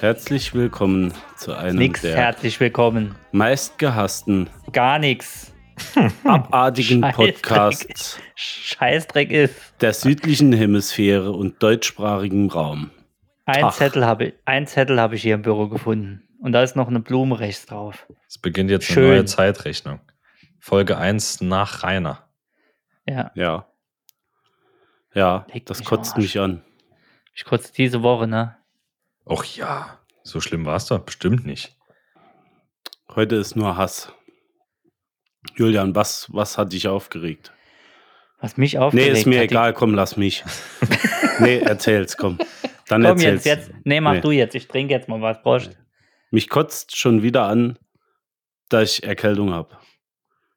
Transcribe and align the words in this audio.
Herzlich 0.00 0.54
willkommen 0.54 1.12
zu 1.36 1.54
einem 1.54 1.76
Nix 1.76 2.00
der 2.02 2.16
herzlich 2.16 2.58
willkommen. 2.58 3.14
meistgehassten, 3.32 4.48
Gar 4.72 4.98
nichts. 4.98 5.52
abartigen. 6.24 7.00
Podcasts 7.00 8.18
Scheißdreck 8.34 9.30
ist. 9.30 9.54
der 9.80 9.92
südlichen 9.94 10.52
Hemisphäre 10.52 11.32
und 11.32 11.62
deutschsprachigem 11.62 12.48
Raum. 12.48 12.90
Ein 13.46 13.64
Ach. 13.64 13.74
Zettel 13.74 14.04
habe 14.04 14.24
ich, 14.26 14.34
ein 14.44 14.66
Zettel 14.66 15.00
habe 15.00 15.16
ich 15.16 15.22
hier 15.22 15.34
im 15.34 15.42
Büro 15.42 15.68
gefunden. 15.68 16.22
Und 16.40 16.52
da 16.52 16.62
ist 16.62 16.76
noch 16.76 16.88
eine 16.88 17.00
Blume 17.00 17.38
rechts 17.38 17.66
drauf. 17.66 18.06
Es 18.26 18.38
beginnt 18.38 18.70
jetzt 18.70 18.86
Schön. 18.86 19.04
eine 19.04 19.14
neue 19.16 19.24
Zeitrechnung. 19.26 20.00
Folge 20.58 20.96
1 20.98 21.40
nach 21.42 21.82
Rainer. 21.82 22.28
Ja. 23.06 23.30
Ja. 23.34 23.66
Ja, 25.14 25.46
Leck 25.52 25.66
das 25.66 25.80
mich 25.80 25.88
kotzt 25.88 26.12
Arsch. 26.14 26.22
mich 26.22 26.38
an. 26.38 26.62
Ich 27.34 27.44
kurz 27.44 27.72
diese 27.72 28.02
Woche, 28.02 28.26
ne? 28.26 28.56
Och 29.30 29.44
ja, 29.56 29.98
so 30.22 30.40
schlimm 30.40 30.66
war 30.66 30.76
es 30.76 30.86
doch 30.86 30.98
bestimmt 31.00 31.46
nicht. 31.46 31.76
Heute 33.14 33.36
ist 33.36 33.56
nur 33.56 33.76
Hass. 33.76 34.12
Julian, 35.56 35.94
was, 35.94 36.28
was 36.32 36.58
hat 36.58 36.72
dich 36.72 36.88
aufgeregt? 36.88 37.52
Was 38.40 38.56
mich 38.56 38.72
Nee, 38.74 38.78
aufgeregt 38.80 39.16
ist 39.18 39.26
mir 39.26 39.36
hat, 39.40 39.42
die- 39.50 39.54
egal, 39.54 39.72
komm, 39.74 39.94
lass 39.94 40.16
mich. 40.16 40.44
nee, 41.40 41.58
erzähl's, 41.58 42.16
komm. 42.16 42.38
Dann 42.88 43.02
Komm 43.02 43.12
erzähl's. 43.18 43.44
jetzt, 43.44 43.68
jetzt. 43.68 43.80
Nee, 43.84 44.00
mach 44.00 44.14
Nee. 44.14 44.20
du 44.20 44.30
jetzt. 44.32 44.54
Ich 44.54 44.66
trinke 44.66 44.92
jetzt 44.94 45.08
mal 45.08 45.20
was. 45.20 45.40
Prost. 45.42 45.78
Mich 46.30 46.48
kotzt 46.48 46.96
schon 46.96 47.22
wieder 47.22 47.44
an, 47.44 47.78
dass 48.68 48.98
ich 48.98 49.04
Erkältung 49.04 49.52
habe. 49.52 49.78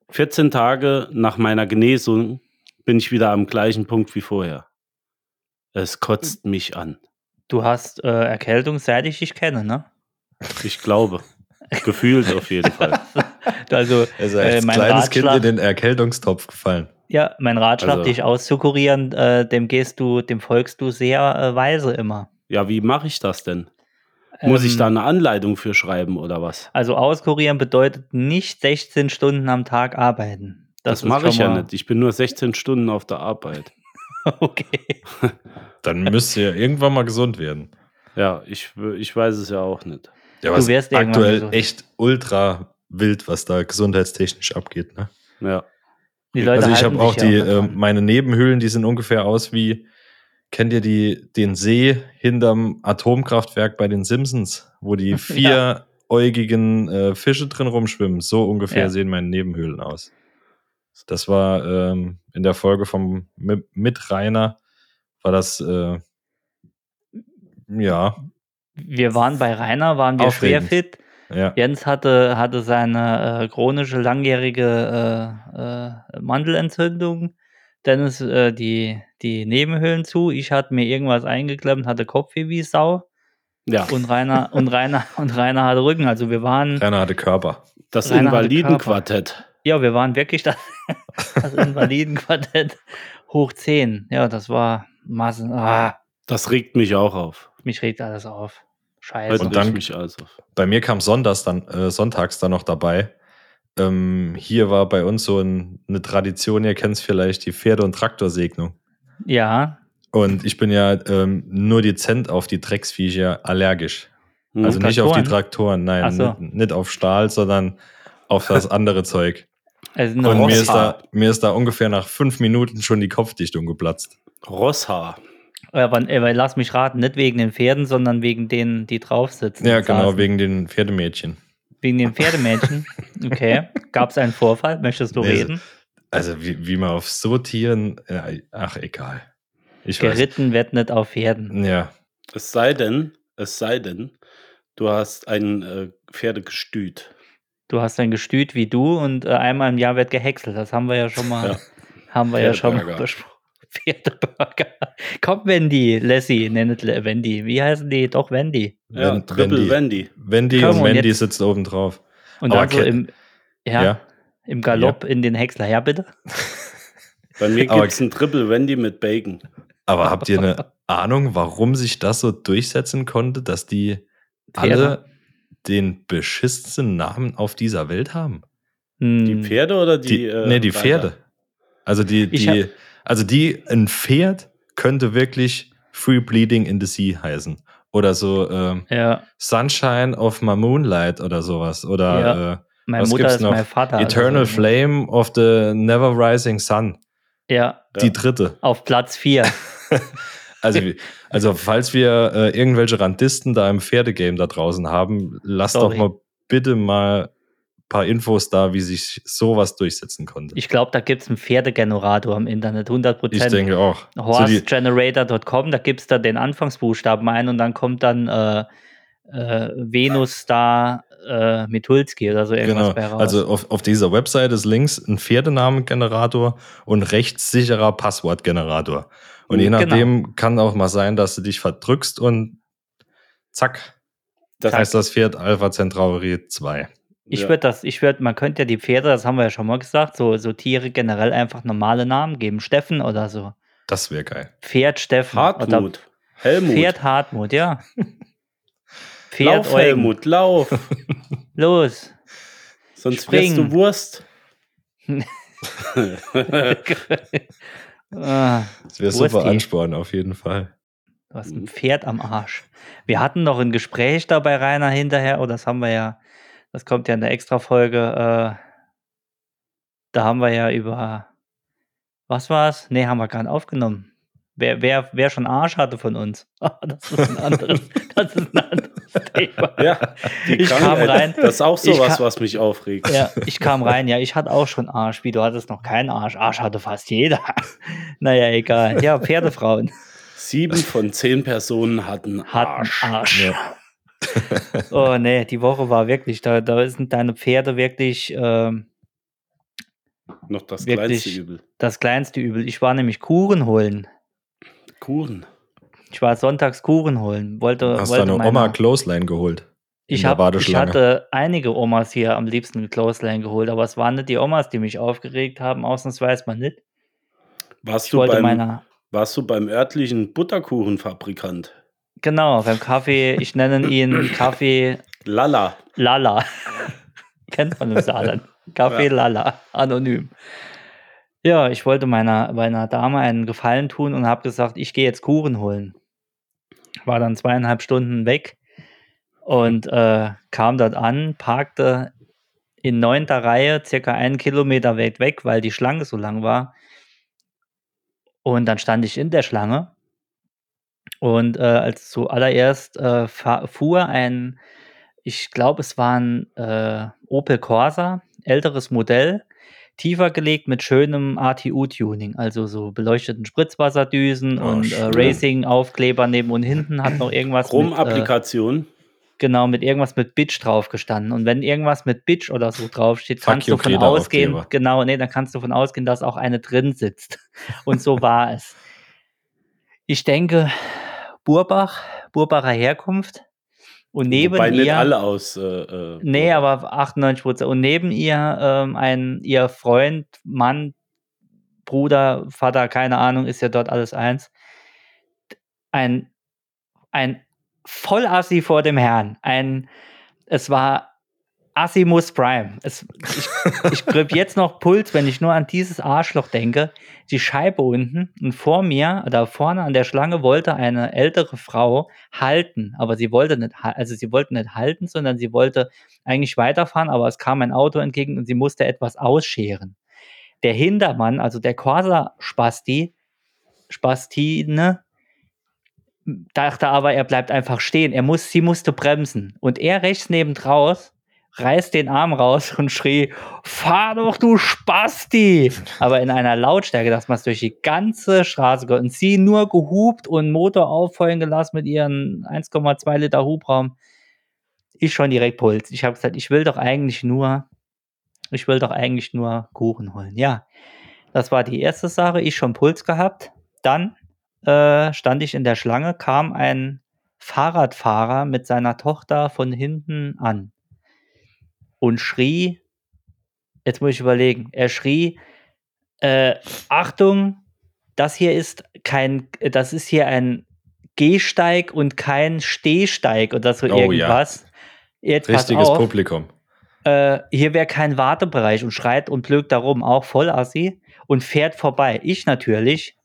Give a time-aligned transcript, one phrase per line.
[0.09, 2.41] 14 Tage nach meiner Genesung
[2.85, 4.67] bin ich wieder am gleichen Punkt wie vorher.
[5.73, 6.97] Es kotzt mich an.
[7.53, 9.85] Du hast äh, Erkältung, seit ich dich kenne, ne?
[10.63, 11.19] Ich glaube.
[11.85, 12.99] Gefühlt auf jeden Fall.
[13.71, 16.89] Also, Er ist äh, als mein kleines Kind Ratschlag, in den Erkältungstopf gefallen.
[17.07, 21.55] ja, mein Ratschlag, Also- dich auszukurieren, äh, dem gehst du, dem folgst du sehr äh,
[21.55, 22.29] weise immer.
[22.49, 23.69] Ja, wie mache ich das denn?
[24.41, 26.69] Muss ich Ähm, da eine Anleitung für schreiben oder was?
[26.73, 30.73] Also auskurieren bedeutet nicht 16 Stunden am Tag arbeiten.
[30.83, 31.71] Das, ist mache ich ja nicht.
[31.73, 33.73] Ich bin nur 16 Stunden auf der Arbeit.
[34.39, 35.01] Okay.
[35.81, 37.71] Dann müsst ihr irgendwann mal gesund werden.
[38.15, 40.11] Ja, ich, ich weiß es ja auch nicht.
[40.41, 40.55] Ja, Du
[40.97, 41.53] irgendwann aktuell gesund.
[41.55, 44.95] echt ultra wild, was da gesundheitstechnisch abgeht.
[44.97, 45.09] Ne?
[45.41, 45.63] Ja.
[46.35, 49.25] Die Leute also ich habe auch ja die, noch äh, meine Nebenhöhlen, die sind ungefähr
[49.25, 49.87] aus wie,
[50.51, 55.17] kennt ihr die, den See hinterm Atomkraftwerk bei den Simpsons, wo die
[56.09, 58.21] vieräugigen äh, Fische drin rumschwimmen?
[58.21, 58.89] So ungefähr Ja.
[58.89, 60.11] sehen meine Nebenhöhlen aus.
[61.07, 64.59] Das war ähm, in der Folge vom Mi- mit Rainer,
[65.21, 65.99] war das, äh,
[67.67, 68.15] ja,
[68.75, 70.67] Wir waren bei Rainer, waren wir Aufregend.
[70.67, 70.97] schwer fit.
[71.33, 71.53] ja.
[71.55, 77.35] Jens hatte, hatte seine äh, chronische, langjährige äh, äh, Mandelentzündung.
[77.85, 80.31] Dennis äh, die, die Nebenhöhlen zu.
[80.31, 83.09] Ich hatte mir irgendwas eingeklemmt, hatte Kopfweh wie Sau.
[83.65, 86.05] Ja, Und Rainer, und Rainer, und Rainer hatte Rücken.
[86.05, 87.63] Also wir waren, Rainer hatte Körper.
[87.91, 89.45] das Rainer Invalidenquartett.
[89.63, 90.55] Ja, wir waren wirklich das,
[91.35, 92.77] das Invalidenquartett
[93.31, 94.07] hoch 10.
[94.11, 95.51] Ja, das war Massen.
[95.51, 95.97] Ah,
[96.27, 97.49] Das regt mich auch auf.
[97.63, 98.61] mich regt alles auf.
[98.99, 99.33] Scheiße.
[99.33, 100.39] Heute Und regt dann- mich alles auf.
[100.55, 103.13] Bei mir kam sonntags dann, äh, sonntags dann noch dabei.
[103.77, 107.83] Ähm, hier war bei uns so ein, eine Tradition, ihr kennt es vielleicht, die Pferde-
[107.83, 108.75] und Traktorsegnung.
[109.25, 109.79] ja,
[110.11, 114.09] Und ich bin ja ähm, nur dezent auf die Drecksviecher allergisch.
[114.53, 114.63] Hm.
[114.65, 115.83] Also nicht auf die Traktoren?
[115.85, 116.35] Nein, so.
[116.39, 117.79] nicht, nicht auf Stahl, sondern
[118.27, 119.47] auf das andere Zeug.
[119.93, 123.09] Also eine Und mir ist, da, mir ist da ungefähr nach fünf Minuten schon die
[123.09, 124.17] Kopfdichtung geplatzt.
[124.47, 125.19] Rosshaar.
[125.71, 129.65] Aber, aber lass mich raten, nicht wegen den Pferden, sondern wegen denen, die drauf sitzen.
[129.65, 130.17] Ja, genau, saßen.
[130.17, 131.37] wegen den Pferdemädchen.
[131.81, 132.85] Wegen den Pferdemädchen.
[133.25, 133.69] Okay.
[133.91, 134.79] Gab es einen Vorfall?
[134.81, 135.61] Möchtest du Nee, reden?
[136.11, 137.99] Also wie, wie man auf so Tieren,
[138.51, 139.21] ach egal.
[139.85, 140.11] Ich weiß.
[140.11, 141.63] Geritten wird nicht auf Pferden.
[141.65, 141.91] Ja,
[142.33, 144.11] Es sei denn, es sei denn,
[144.75, 147.12] du hast ein äh, Pferdegestüt.
[147.73, 150.55] Du hast ein Gestüt wie du und äh, einmal im Jahr wird gehäckselt.
[150.55, 151.57] Das haben wir ja schon mal, Ja.
[152.11, 153.31] haben wir ja schon mal besprochen.
[153.71, 154.67] Pferdeburger.
[155.21, 157.43] Komm, Wendy, Lassie, nennt Wendy.
[157.45, 158.07] Wie heißen die?
[158.07, 158.77] Doch, Wendy.
[158.89, 159.69] Ja, Wenn- Triple Wendy.
[159.71, 160.09] Wendy.
[160.15, 161.99] Wendy und und Mandy jetzt- sitzt oben drauf.
[162.41, 163.07] Und Aber dann so ke- im,
[163.65, 164.01] ja, Ja.
[164.45, 165.67] im Galopp in den Häcksler.
[165.67, 166.05] Ja, bitte?
[167.39, 169.39] Bei mir Aber- gibt es ein Triple Wendy mit Bacon.
[169.87, 173.97] Aber habt ihr eine Ahnung, warum sich das so durchsetzen konnte, dass die
[174.55, 175.05] alle
[175.67, 178.41] den beschissensten Namen auf dieser Welt haben?
[178.99, 180.07] Hm, Die Pferde oder die?
[180.09, 180.79] Die, äh, nee, die Reiter?
[180.81, 181.13] Pferde.
[181.85, 182.65] Also die, Ich die,
[183.03, 187.61] also die, ein Pferd könnte wirklich Free Bleeding in the Sea heißen.
[187.91, 191.85] Oder so ähm, Ja, Sunshine of My Moonlight oder sowas.
[191.85, 192.53] Oder Ja.
[192.53, 192.57] äh,
[192.87, 193.51] meine Was Mutter gibt's ist noch?
[193.51, 193.97] mein Vater.
[193.97, 194.53] also Eternal so.
[194.55, 196.97] Flame of the Never Rising Sun.
[197.49, 198.11] Ja, Die Ja.
[198.11, 198.57] dritte.
[198.61, 199.43] auf Platz 4.
[200.63, 200.79] Also,
[201.29, 205.97] also falls wir äh, irgendwelche Randisten da im Pferdegame da draußen haben, lasst Sorry.
[205.97, 210.55] doch mal bitte mal ein paar Infos da, wie sich sowas durchsetzen konnte.
[210.57, 213.33] Ich glaube, da gibt es einen Pferdegenerator im Internet, 100%.
[213.33, 214.07] Ich denke auch.
[214.17, 218.63] Horsegenerator.com, da gibst du den Anfangsbuchstaben ein und dann kommt dann äh,
[219.31, 223.17] äh, Venus Star äh, Mitulski oder so irgendwas Genau.
[223.17, 229.09] Also auf, auf dieser Webseite ist links ein Pferdenamengenerator und rechtssicherer Passwortgenerator.
[229.47, 229.79] Und je Genau.
[229.79, 232.61] nachdem kann auch mal sein, dass du dich verdrückst und
[233.51, 233.99] zack,
[234.59, 236.87] Das heißt das Pferd Alpha Centauri 2.
[237.25, 237.49] ich ja.
[237.49, 239.79] würde das, ich würde, man könnte ja die Pferde, das haben wir ja schon mal
[239.79, 242.59] gesagt, so, so Tiere generell einfach normale Namen geben.
[242.59, 243.53] Steffen oder so.
[243.87, 244.53] Das wäre geil.
[244.61, 245.37] Pferd Steffen.
[245.39, 245.69] Hartmut.
[245.69, 245.99] Oder
[246.35, 246.73] Helmut.
[246.75, 247.79] Pferd Hartmut, ja.
[249.29, 249.85] Pferd lauf, Eugen.
[249.85, 250.69] Helmut, lauf.
[251.55, 252.11] Los.
[252.95, 253.57] Sonst Spring.
[253.57, 254.25] wirst du Wurst.
[258.15, 260.73] ah, Das wäre super Ansporn auf jeden Fall.
[261.29, 262.63] du hast ein Pferd am Arsch.
[263.05, 266.19] Wir hatten noch ein Gespräch da bei Rainer hinterher, oh, das haben wir ja,
[266.71, 268.63] das kommt ja in der Extra-Folge, äh,
[270.11, 271.27] da haben wir ja über,
[272.27, 272.87] was war's?
[272.89, 274.12] Nee, haben wir gar nicht aufgenommen.
[274.55, 276.47] Wer, wer, wer schon Arsch hatte von uns.
[276.61, 277.81] Ah, das ist ein anderes,
[278.15, 278.89] das ist ein anderes
[279.33, 279.73] Thema.
[279.83, 280.15] Ja,
[280.47, 281.33] die Ich kam Krankheit, rein.
[281.41, 283.09] Das ist auch sowas, kam- was mich aufregt.
[283.09, 285.23] Ja, ich kam rein, ja, ich hatte auch schon Arsch.
[285.23, 286.35] Wie, du hattest noch keinen Arsch.
[286.35, 287.39] Arsch hatte fast jeder.
[288.19, 289.03] Naja, egal.
[289.03, 289.91] Ja, Pferdefrauen
[290.37, 293.03] Sieben von zehn Personen hatten hatten Arsch.
[293.03, 293.51] Arsch.
[294.91, 298.87] Oh nee, die Woche war wirklich, da, da sind deine Pferde wirklich ähm,
[300.47, 301.23] Noch das Wirklich.
[301.23, 301.63] kleinste Übel.
[301.77, 302.67] das kleinste Übel.
[302.67, 304.07] Ich war nämlich Kuchen holen.
[305.03, 305.45] Kuchen.
[306.11, 307.59] Ich war sonntags Kuchen holen.
[307.61, 309.67] Wollte, Hast wollte deine meiner- Oma Clothesline geholt?
[310.07, 314.15] Ich, hab, ich hatte einige Omas hier am liebsten mit Clothesline geholt, aber es waren
[314.15, 316.77] nicht die Omas, die mich aufgeregt haben, ausnahmsweise mal nicht.
[317.83, 321.73] Warst Ich du, beim, meiner, warst du beim örtlichen Butterkuchenfabrikant?
[322.21, 325.75] genau, beim Kaffee, ich nenne ihn Kaffee Lala.
[325.95, 326.45] Lala.
[327.51, 328.43] Kennt man im Saarland.
[328.75, 329.13] Kaffee Ja.
[329.13, 330.29] Lala, anonym.
[331.45, 335.21] Ja, ich wollte meiner, meiner Dame einen Gefallen tun und habe gesagt, ich gehe jetzt
[335.21, 335.93] Kuchen holen.
[337.03, 338.57] War dann zweieinhalb Stunden weg
[339.41, 342.13] und äh, kam dort an, parkte
[342.81, 346.73] in neunter Reihe, circa einen Kilometer weit weg, weil die Schlange so lang war.
[348.41, 349.91] Und dann stand ich in der Schlange.
[351.19, 354.59] Und äh, als zuallererst äh, fuhr ein,
[355.23, 359.43] ich glaube, es war ein äh, Opel Corsa, älteres Modell,
[359.97, 365.11] tiefer gelegt mit schönem ATU-Tuning, also so beleuchteten Spritzwasserdüsen Oh, und äh.
[365.13, 368.87] Racing-Aufkleber neben und hinten hat noch irgendwas mit, äh, Chrome-Applikation.
[369.37, 371.31] genau, mit irgendwas mit Bitch drauf gestanden.
[371.31, 374.67] Und wenn irgendwas mit Bitch oder so draufsteht, Fuck kannst du von ausgehen, Aufkleber.
[374.69, 377.39] genau, nee, dann kannst du von ausgehen, dass auch eine drin sitzt.
[377.85, 378.75] Und so war es.
[380.05, 380.71] Ich denke,
[381.45, 382.01] Burbach,
[382.31, 383.43] Burbacher Herkunft.
[384.13, 385.57] Und neben Wobei nicht ihr, alle aus.
[385.57, 387.69] Äh, äh, nee, aber 98 Prozent.
[387.69, 390.93] Und neben ihr ähm, ein, ihr Freund, Mann,
[391.83, 394.51] Bruder, Vater, keine Ahnung, ist ja dort alles eins.
[395.91, 396.29] Ein,
[397.11, 397.41] ein
[397.85, 399.37] Vollassi vor dem Herrn.
[399.41, 399.89] Ein,
[400.45, 401.12] es war
[401.75, 402.77] Assimus Prime.
[402.83, 403.05] Es,
[403.37, 403.47] ich
[403.91, 406.91] ich krieg jetzt noch Puls, wenn ich nur an dieses Arschloch denke.
[407.31, 412.09] Die Scheibe unten und vor mir, oder vorne an der Schlange, wollte eine ältere Frau
[412.31, 412.93] halten.
[412.99, 415.89] Aber sie wollte nicht, also sie wollte nicht halten, sondern sie wollte
[416.23, 419.95] eigentlich weiterfahren, aber es kam ein Auto entgegen und sie musste etwas ausscheren.
[420.61, 423.13] Der Hintermann, also der Corsa-Spasti,
[423.89, 425.03] Spastine,
[426.25, 428.13] dachte aber, er bleibt einfach stehen.
[428.13, 429.55] Er muss, sie musste bremsen.
[429.59, 430.53] Und er rechts neben
[431.55, 433.33] reißt den Arm raus und schrie,
[433.63, 435.71] fahr doch, du Spasti!
[435.99, 439.03] Aber in einer Lautstärke, dass man es durch die ganze Straße gehört.
[439.03, 443.97] Und sie nur gehupt und Motor aufheulen gelassen mit ihren 1,2 Liter Hubraum.
[444.93, 445.91] Ich schon direkt Puls.
[445.91, 447.65] Ich habe gesagt, ich will doch eigentlich nur,
[448.51, 450.35] ich will doch eigentlich nur Kuchen holen.
[450.35, 450.65] Ja,
[451.33, 452.41] das war die erste Sache.
[452.41, 453.51] Ich schon Puls gehabt.
[453.81, 454.15] Dann
[454.65, 457.01] äh, stand ich in der Schlange, kam ein
[457.37, 460.72] Fahrradfahrer mit seiner Tochter von hinten an
[462.03, 462.81] und schrie,
[463.85, 465.39] jetzt muss ich überlegen, er schrie,
[466.19, 466.55] äh,
[466.89, 467.63] Achtung,
[468.17, 470.65] das hier ist kein, das ist hier ein
[471.15, 474.01] Gehsteig und kein Stehsteig oder so Oh ja.
[474.01, 474.65] irgendwas.
[475.21, 476.49] Jetzt pass Richtiges auf, Publikum.
[477.05, 481.73] äh, hier wäre kein Wartebereich und schreit und blökt darum, auch voll assi und fährt
[481.75, 482.19] vorbei.
[482.21, 483.15] Ich natürlich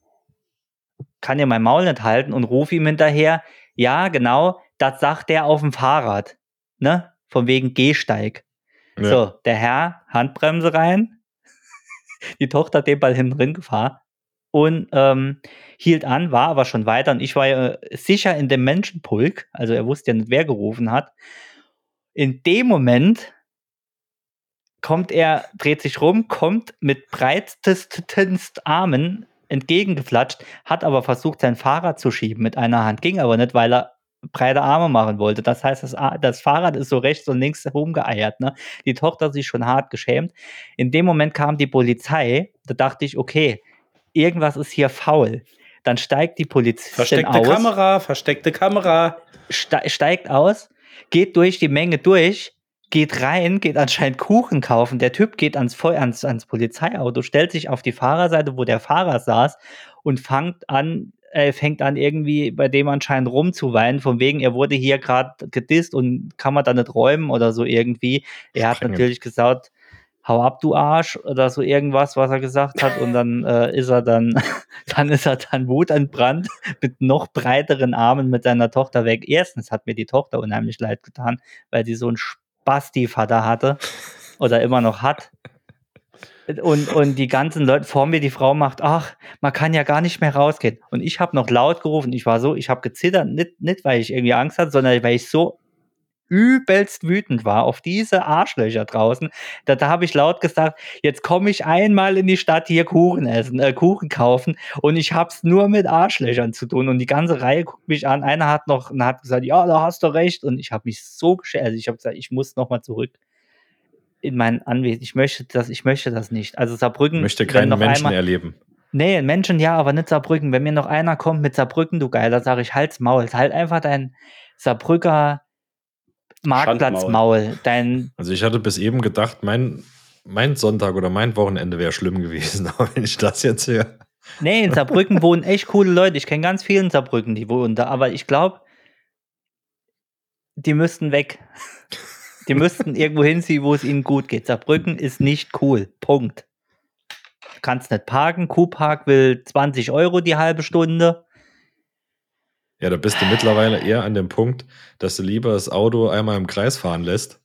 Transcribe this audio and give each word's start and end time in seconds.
kann 1.20 1.40
ja 1.40 1.47
mein 1.47 1.64
Maul 1.64 1.85
nicht 1.85 2.04
halten 2.04 2.32
und 2.32 2.44
rufe 2.44 2.76
ihm 2.76 2.87
hinterher, 2.87 3.42
ja, 3.75 4.06
genau, 4.06 4.61
das 4.78 5.00
sagt 5.00 5.30
der 5.30 5.47
auf 5.47 5.62
dem 5.62 5.73
Fahrrad, 5.73 6.37
ne? 6.78 7.12
Von 7.26 7.49
wegen 7.49 7.75
Gehsteig. 7.75 8.44
Ja. 9.02 9.09
So, 9.09 9.33
der 9.45 9.55
Herr, 9.55 10.02
Handbremse 10.09 10.75
rein, 10.75 11.21
die 12.40 12.49
Tochter 12.49 12.83
den 12.83 13.00
Ball 13.00 13.14
hinten 13.14 13.37
drin 13.38 13.55
gefahren 13.55 13.99
und 14.50 14.88
ähm, 14.93 15.40
hielt 15.78 16.05
an, 16.05 16.33
war 16.33 16.49
aber 16.49 16.64
schon 16.64 16.87
weiter 16.87 17.12
und 17.12 17.21
ich 17.21 17.37
war 17.37 17.47
ja 17.47 17.69
äh, 17.75 17.97
sicher 17.97 18.37
in 18.37 18.49
dem 18.49 18.64
Menschenpulk, 18.64 19.49
also 19.52 19.75
er 19.75 19.87
wusste 19.87 20.11
ja 20.11 20.14
nicht, 20.14 20.31
wer 20.31 20.45
gerufen 20.45 20.90
hat. 20.90 21.12
In 22.14 22.43
dem 22.43 22.67
Moment 22.67 23.33
kommt 24.81 25.12
er, 25.12 25.47
dreht 25.57 25.83
sich 25.83 26.00
rum, 26.00 26.28
kommt 26.28 26.75
mit 26.81 27.11
breitesten 27.11 28.38
Armen 28.64 29.26
entgegengeflatscht, 29.49 30.45
hat 30.64 30.85
aber 30.85 31.02
versucht, 31.02 31.40
sein 31.40 31.57
Fahrrad 31.57 31.99
zu 31.99 32.11
schieben 32.11 32.43
mit 32.43 32.57
einer 32.57 32.85
Hand. 32.85 33.02
Ging 33.02 33.19
aber 33.19 33.37
nicht, 33.37 33.55
weil 33.55 33.73
er 33.73 33.98
breite 34.32 34.62
Arme 34.62 34.88
machen 34.88 35.18
wollte. 35.18 35.42
Das 35.42 35.64
heißt, 35.64 35.82
das, 35.82 35.97
das 36.20 36.40
Fahrrad 36.40 36.76
ist 36.76 36.88
so 36.88 36.99
rechts 36.99 37.28
und 37.28 37.40
links 37.40 37.66
rumgeeiert. 37.73 38.40
Ne? 38.40 38.54
Die 38.85 38.94
Tochter 38.94 39.32
sich 39.32 39.47
schon 39.47 39.64
hart 39.64 39.90
geschämt. 39.90 40.32
In 40.76 40.90
dem 40.90 41.06
Moment 41.06 41.35
kam 41.35 41.56
die 41.56 41.66
Polizei. 41.66 42.52
Da 42.66 42.75
dachte 42.75 43.04
ich, 43.04 43.18
okay, 43.18 43.62
irgendwas 44.12 44.56
ist 44.56 44.70
hier 44.70 44.88
faul. 44.88 45.42
Dann 45.85 45.97
steigt 45.97 46.38
die 46.38 46.47
Versteckte 46.47 47.28
aus 47.28 47.49
Kamera, 47.49 48.00
versteckte 48.00 48.52
Kamera. 48.52 49.16
ste 49.49 49.80
steigt 49.87 50.28
aus, 50.28 50.68
geht 51.11 51.37
durch 51.37 51.58
die 51.58 51.68
Menge 51.68 51.99
durch, 51.99 52.52
geht 52.90 53.23
rein, 53.23 53.61
geht 53.61 53.76
anscheinend 53.76 54.18
Kuchen 54.18 54.61
kaufen. 54.61 54.99
Der 54.99 55.12
Typ 55.12 55.37
geht 55.37 55.56
ans, 55.56 55.75
Feu 55.75 55.97
ans, 55.97 56.25
ans 56.25 56.47
Polizeiauto, 56.47 57.23
stellt 57.23 57.52
sich 57.52 57.68
auf 57.68 57.82
die 57.82 57.92
Fahrerseite, 57.92 58.56
wo 58.56 58.64
der 58.64 58.80
Fahrer 58.80 59.20
saß 59.20 59.56
und 60.02 60.20
fängt 60.20 60.68
an, 60.68 61.12
äh, 61.32 61.52
fängt 61.52 61.82
an 61.82 61.97
irgendwie 61.97 62.50
bei 62.50 62.68
dem 62.68 62.88
anscheinend 62.88 63.30
rumzuweinen, 63.30 64.00
von 64.00 64.20
wegen, 64.20 64.40
er 64.40 64.54
wurde 64.54 64.75
hier 64.75 64.99
gerade 64.99 65.49
gedisst 65.50 65.94
und 65.94 66.37
kann 66.37 66.54
man 66.54 66.64
da 66.64 66.75
nicht 66.75 66.94
räumen 66.94 67.30
oder 67.30 67.52
so 67.52 67.64
irgendwie. 67.64 68.25
Er 68.54 68.70
hat 68.70 68.82
natürlich 68.82 69.20
gesagt, 69.20 69.70
hau 70.28 70.42
ab, 70.42 70.61
du 70.61 70.75
Arsch, 70.75 71.16
oder 71.16 71.49
so 71.49 71.62
irgendwas, 71.62 72.16
was 72.16 72.30
er 72.30 72.38
gesagt 72.38 72.82
hat. 72.82 73.00
Und 73.00 73.14
dann 73.14 73.44
äh, 73.44 73.75
ist 73.76 73.88
er 73.88 74.02
dann, 74.02 74.35
dann 74.87 75.08
ist 75.08 75.26
er 75.26 75.37
dann 75.37 75.66
wutentbrannt 75.66 76.49
mit 76.82 77.00
noch 77.00 77.28
breiteren 77.28 77.94
Armen 77.94 78.28
mit 78.28 78.44
seiner 78.44 78.70
Tochter 78.70 79.04
weg. 79.04 79.25
Erstens 79.26 79.70
hat 79.70 79.87
mir 79.87 79.94
die 79.94 80.06
Tochter 80.06 80.38
unheimlich 80.38 80.78
leid 80.78 81.02
getan, 81.02 81.38
weil 81.70 81.85
sie 81.85 81.94
so 81.94 82.08
einen 82.08 82.18
Spasti-Vater 82.18 83.44
hatte 83.44 83.78
oder 84.38 84.61
immer 84.61 84.82
noch 84.82 85.02
hat. 85.02 85.30
Und, 86.62 86.88
und 86.95 87.17
die 87.17 87.28
ganzen 87.28 87.67
Leute 87.67 87.85
vor 87.85 88.07
mir, 88.07 88.21
die 88.21 88.31
Frau 88.31 88.55
macht, 88.55 88.81
ach, 88.81 89.17
man 89.43 89.52
kann 89.52 89.75
ja 89.75 89.83
gar 89.83 90.00
nicht 90.00 90.23
mehr 90.23 90.35
rausgehen. 90.35 90.78
Und 90.90 91.02
ich 91.02 91.21
habe 91.21 91.37
noch 91.37 91.50
laut 91.50 91.83
gerufen, 91.83 92.12
ich 92.14 92.25
war 92.25 92.40
so, 92.40 92.55
ich 92.55 92.71
habe 92.71 92.81
gezittert, 92.81 93.28
nicht, 93.28 93.61
nicht 93.61 93.85
weil 93.85 94.00
ich 94.00 94.12
irgendwie 94.12 94.33
Angst 94.33 94.57
hatte, 94.59 94.71
sondern 94.71 95.02
weil 95.02 95.17
ich 95.17 95.28
so 95.28 95.59
übelst 96.28 97.05
wütend 97.05 97.45
war 97.45 97.64
auf 97.64 97.81
diese 97.81 98.25
Arschlöcher 98.25 98.85
draußen. 98.85 99.31
Da, 99.64 99.76
da 99.76 99.88
habe 99.88 100.05
ich 100.05 100.14
laut 100.14 100.40
gesagt, 100.40 100.81
jetzt 101.02 101.23
komme 101.23 101.50
ich 101.50 101.67
einmal 101.67 102.17
in 102.19 102.26
die 102.26 102.37
Stadt 102.37 102.69
hier 102.69 102.85
Kuchen 102.85 103.26
essen, 103.26 103.59
äh, 103.61 103.73
Kuchen 103.73 104.09
kaufen 104.09 104.59
und 104.81 104.97
ich 104.97 105.12
hab's 105.12 105.43
nur 105.43 105.69
mit 105.69 105.87
Arschlöchern 105.87 106.52
zu 106.52 106.67
tun 106.67 106.88
und 106.88 106.99
die 106.99 107.07
ganze 107.07 107.40
Reihe 107.40 107.64
guckt 107.64 107.88
mich 107.88 108.07
an. 108.07 108.23
Einer 108.25 108.49
hat 108.49 108.67
noch 108.69 108.90
hat 108.99 109.23
gesagt, 109.23 109.45
ja, 109.45 109.67
da 109.67 109.83
hast 109.83 110.02
du 110.02 110.09
recht 110.09 110.45
und 110.45 110.59
ich 110.59 110.73
habe 110.73 110.83
mich 110.87 111.05
so 111.05 111.37
geschert. 111.37 111.64
Also 111.64 111.76
ich 111.76 111.88
habe 111.88 111.97
gesagt, 111.97 112.17
ich 112.17 112.31
muss 112.31 112.57
noch 112.57 112.69
mal 112.71 112.83
zurück 112.83 113.11
in 114.20 114.37
mein 114.37 114.62
Anwesen. 114.62 115.02
Ich 115.02 115.14
möchte 115.14 115.44
das, 115.44 115.68
ich 115.68 115.84
möchte 115.84 116.10
das 116.10 116.30
nicht. 116.30 116.58
Also 116.58 116.76
Saarbrücken 116.76 117.18
Ich 117.18 117.22
möchte 117.22 117.46
keinen 117.46 117.68
noch 117.68 117.78
Menschen 117.78 118.06
einmal, 118.06 118.14
erleben. 118.14 118.54
Nee, 118.90 119.20
Menschen 119.22 119.60
ja, 119.60 119.76
aber 119.76 119.92
nicht 119.92 120.08
Saarbrücken. 120.08 120.50
Wenn 120.52 120.62
mir 120.62 120.72
noch 120.72 120.87
einer 120.87 121.16
kommt 121.16 121.42
mit 121.42 121.54
Saarbrücken, 121.54 122.00
du 122.00 122.08
Geiler, 122.08 122.40
sage 122.40 122.62
ich, 122.62 122.75
halt's 122.75 123.00
Maul. 123.00 123.28
Halt 123.32 123.52
einfach 123.52 123.80
dein 123.80 124.14
Saarbrücker 124.56 125.42
Marktplatzmaul. 126.44 127.58
Dein, 127.62 128.12
Also 128.16 128.32
ich 128.32 128.42
hatte 128.42 128.58
bis 128.58 128.78
eben 128.78 129.00
gedacht, 129.00 129.42
mein, 129.42 129.84
mein 130.25 130.56
Sonntag 130.56 130.94
oder 130.94 131.10
mein 131.10 131.37
Wochenende 131.37 131.78
wäre 131.78 131.92
schlimm 131.92 132.22
gewesen. 132.22 132.66
Aber 132.78 132.88
wenn 132.94 133.04
ich 133.04 133.18
das 133.18 133.42
jetzt 133.42 133.66
höre. 133.66 133.98
nee, 134.40 134.64
in 134.64 134.72
Saarbrücken 134.72 135.22
wohnen 135.22 135.42
echt 135.42 135.66
coole 135.66 135.90
Leute. 135.90 136.16
Ich 136.16 136.26
kenne 136.26 136.42
ganz 136.42 136.62
viele 136.62 136.80
in 136.80 136.90
Saarbrücken, 136.90 137.34
die 137.34 137.48
wohnen 137.48 137.75
da. 137.75 137.87
Aber 137.87 138.10
ich 138.10 138.26
glaube, 138.26 138.60
die 140.56 140.75
müssten 140.75 141.12
weg. 141.12 141.38
Die 142.49 142.55
müssten 142.55 142.95
irgendwo 142.95 143.23
hinziehen, 143.23 143.62
wo 143.62 143.75
es 143.75 143.85
ihnen 143.85 144.02
gut 144.02 144.26
geht. 144.26 144.47
Saarbrücken 144.47 144.99
ist 144.99 145.21
nicht 145.21 145.50
cool. 145.61 145.88
Punkt. 146.00 146.47
Du 147.09 147.61
kannst 147.61 147.90
nicht 147.90 148.07
parken. 148.07 148.49
Kuhpark 148.49 149.07
will 149.07 149.43
20 149.45 149.90
Euro 149.90 150.21
die 150.21 150.37
halbe 150.37 150.62
Stunde. 150.62 151.25
Ja, 152.81 152.90
da 152.90 152.97
bist 152.97 153.21
du 153.21 153.26
mittlerweile 153.26 153.81
eher 153.81 154.05
an 154.05 154.14
dem 154.14 154.28
Punkt, 154.28 154.64
dass 154.99 155.17
du 155.17 155.23
lieber 155.23 155.52
das 155.52 155.69
Auto 155.69 156.09
einmal 156.09 156.37
im 156.37 156.47
Kreis 156.47 156.76
fahren 156.76 157.02
lässt, 157.02 157.40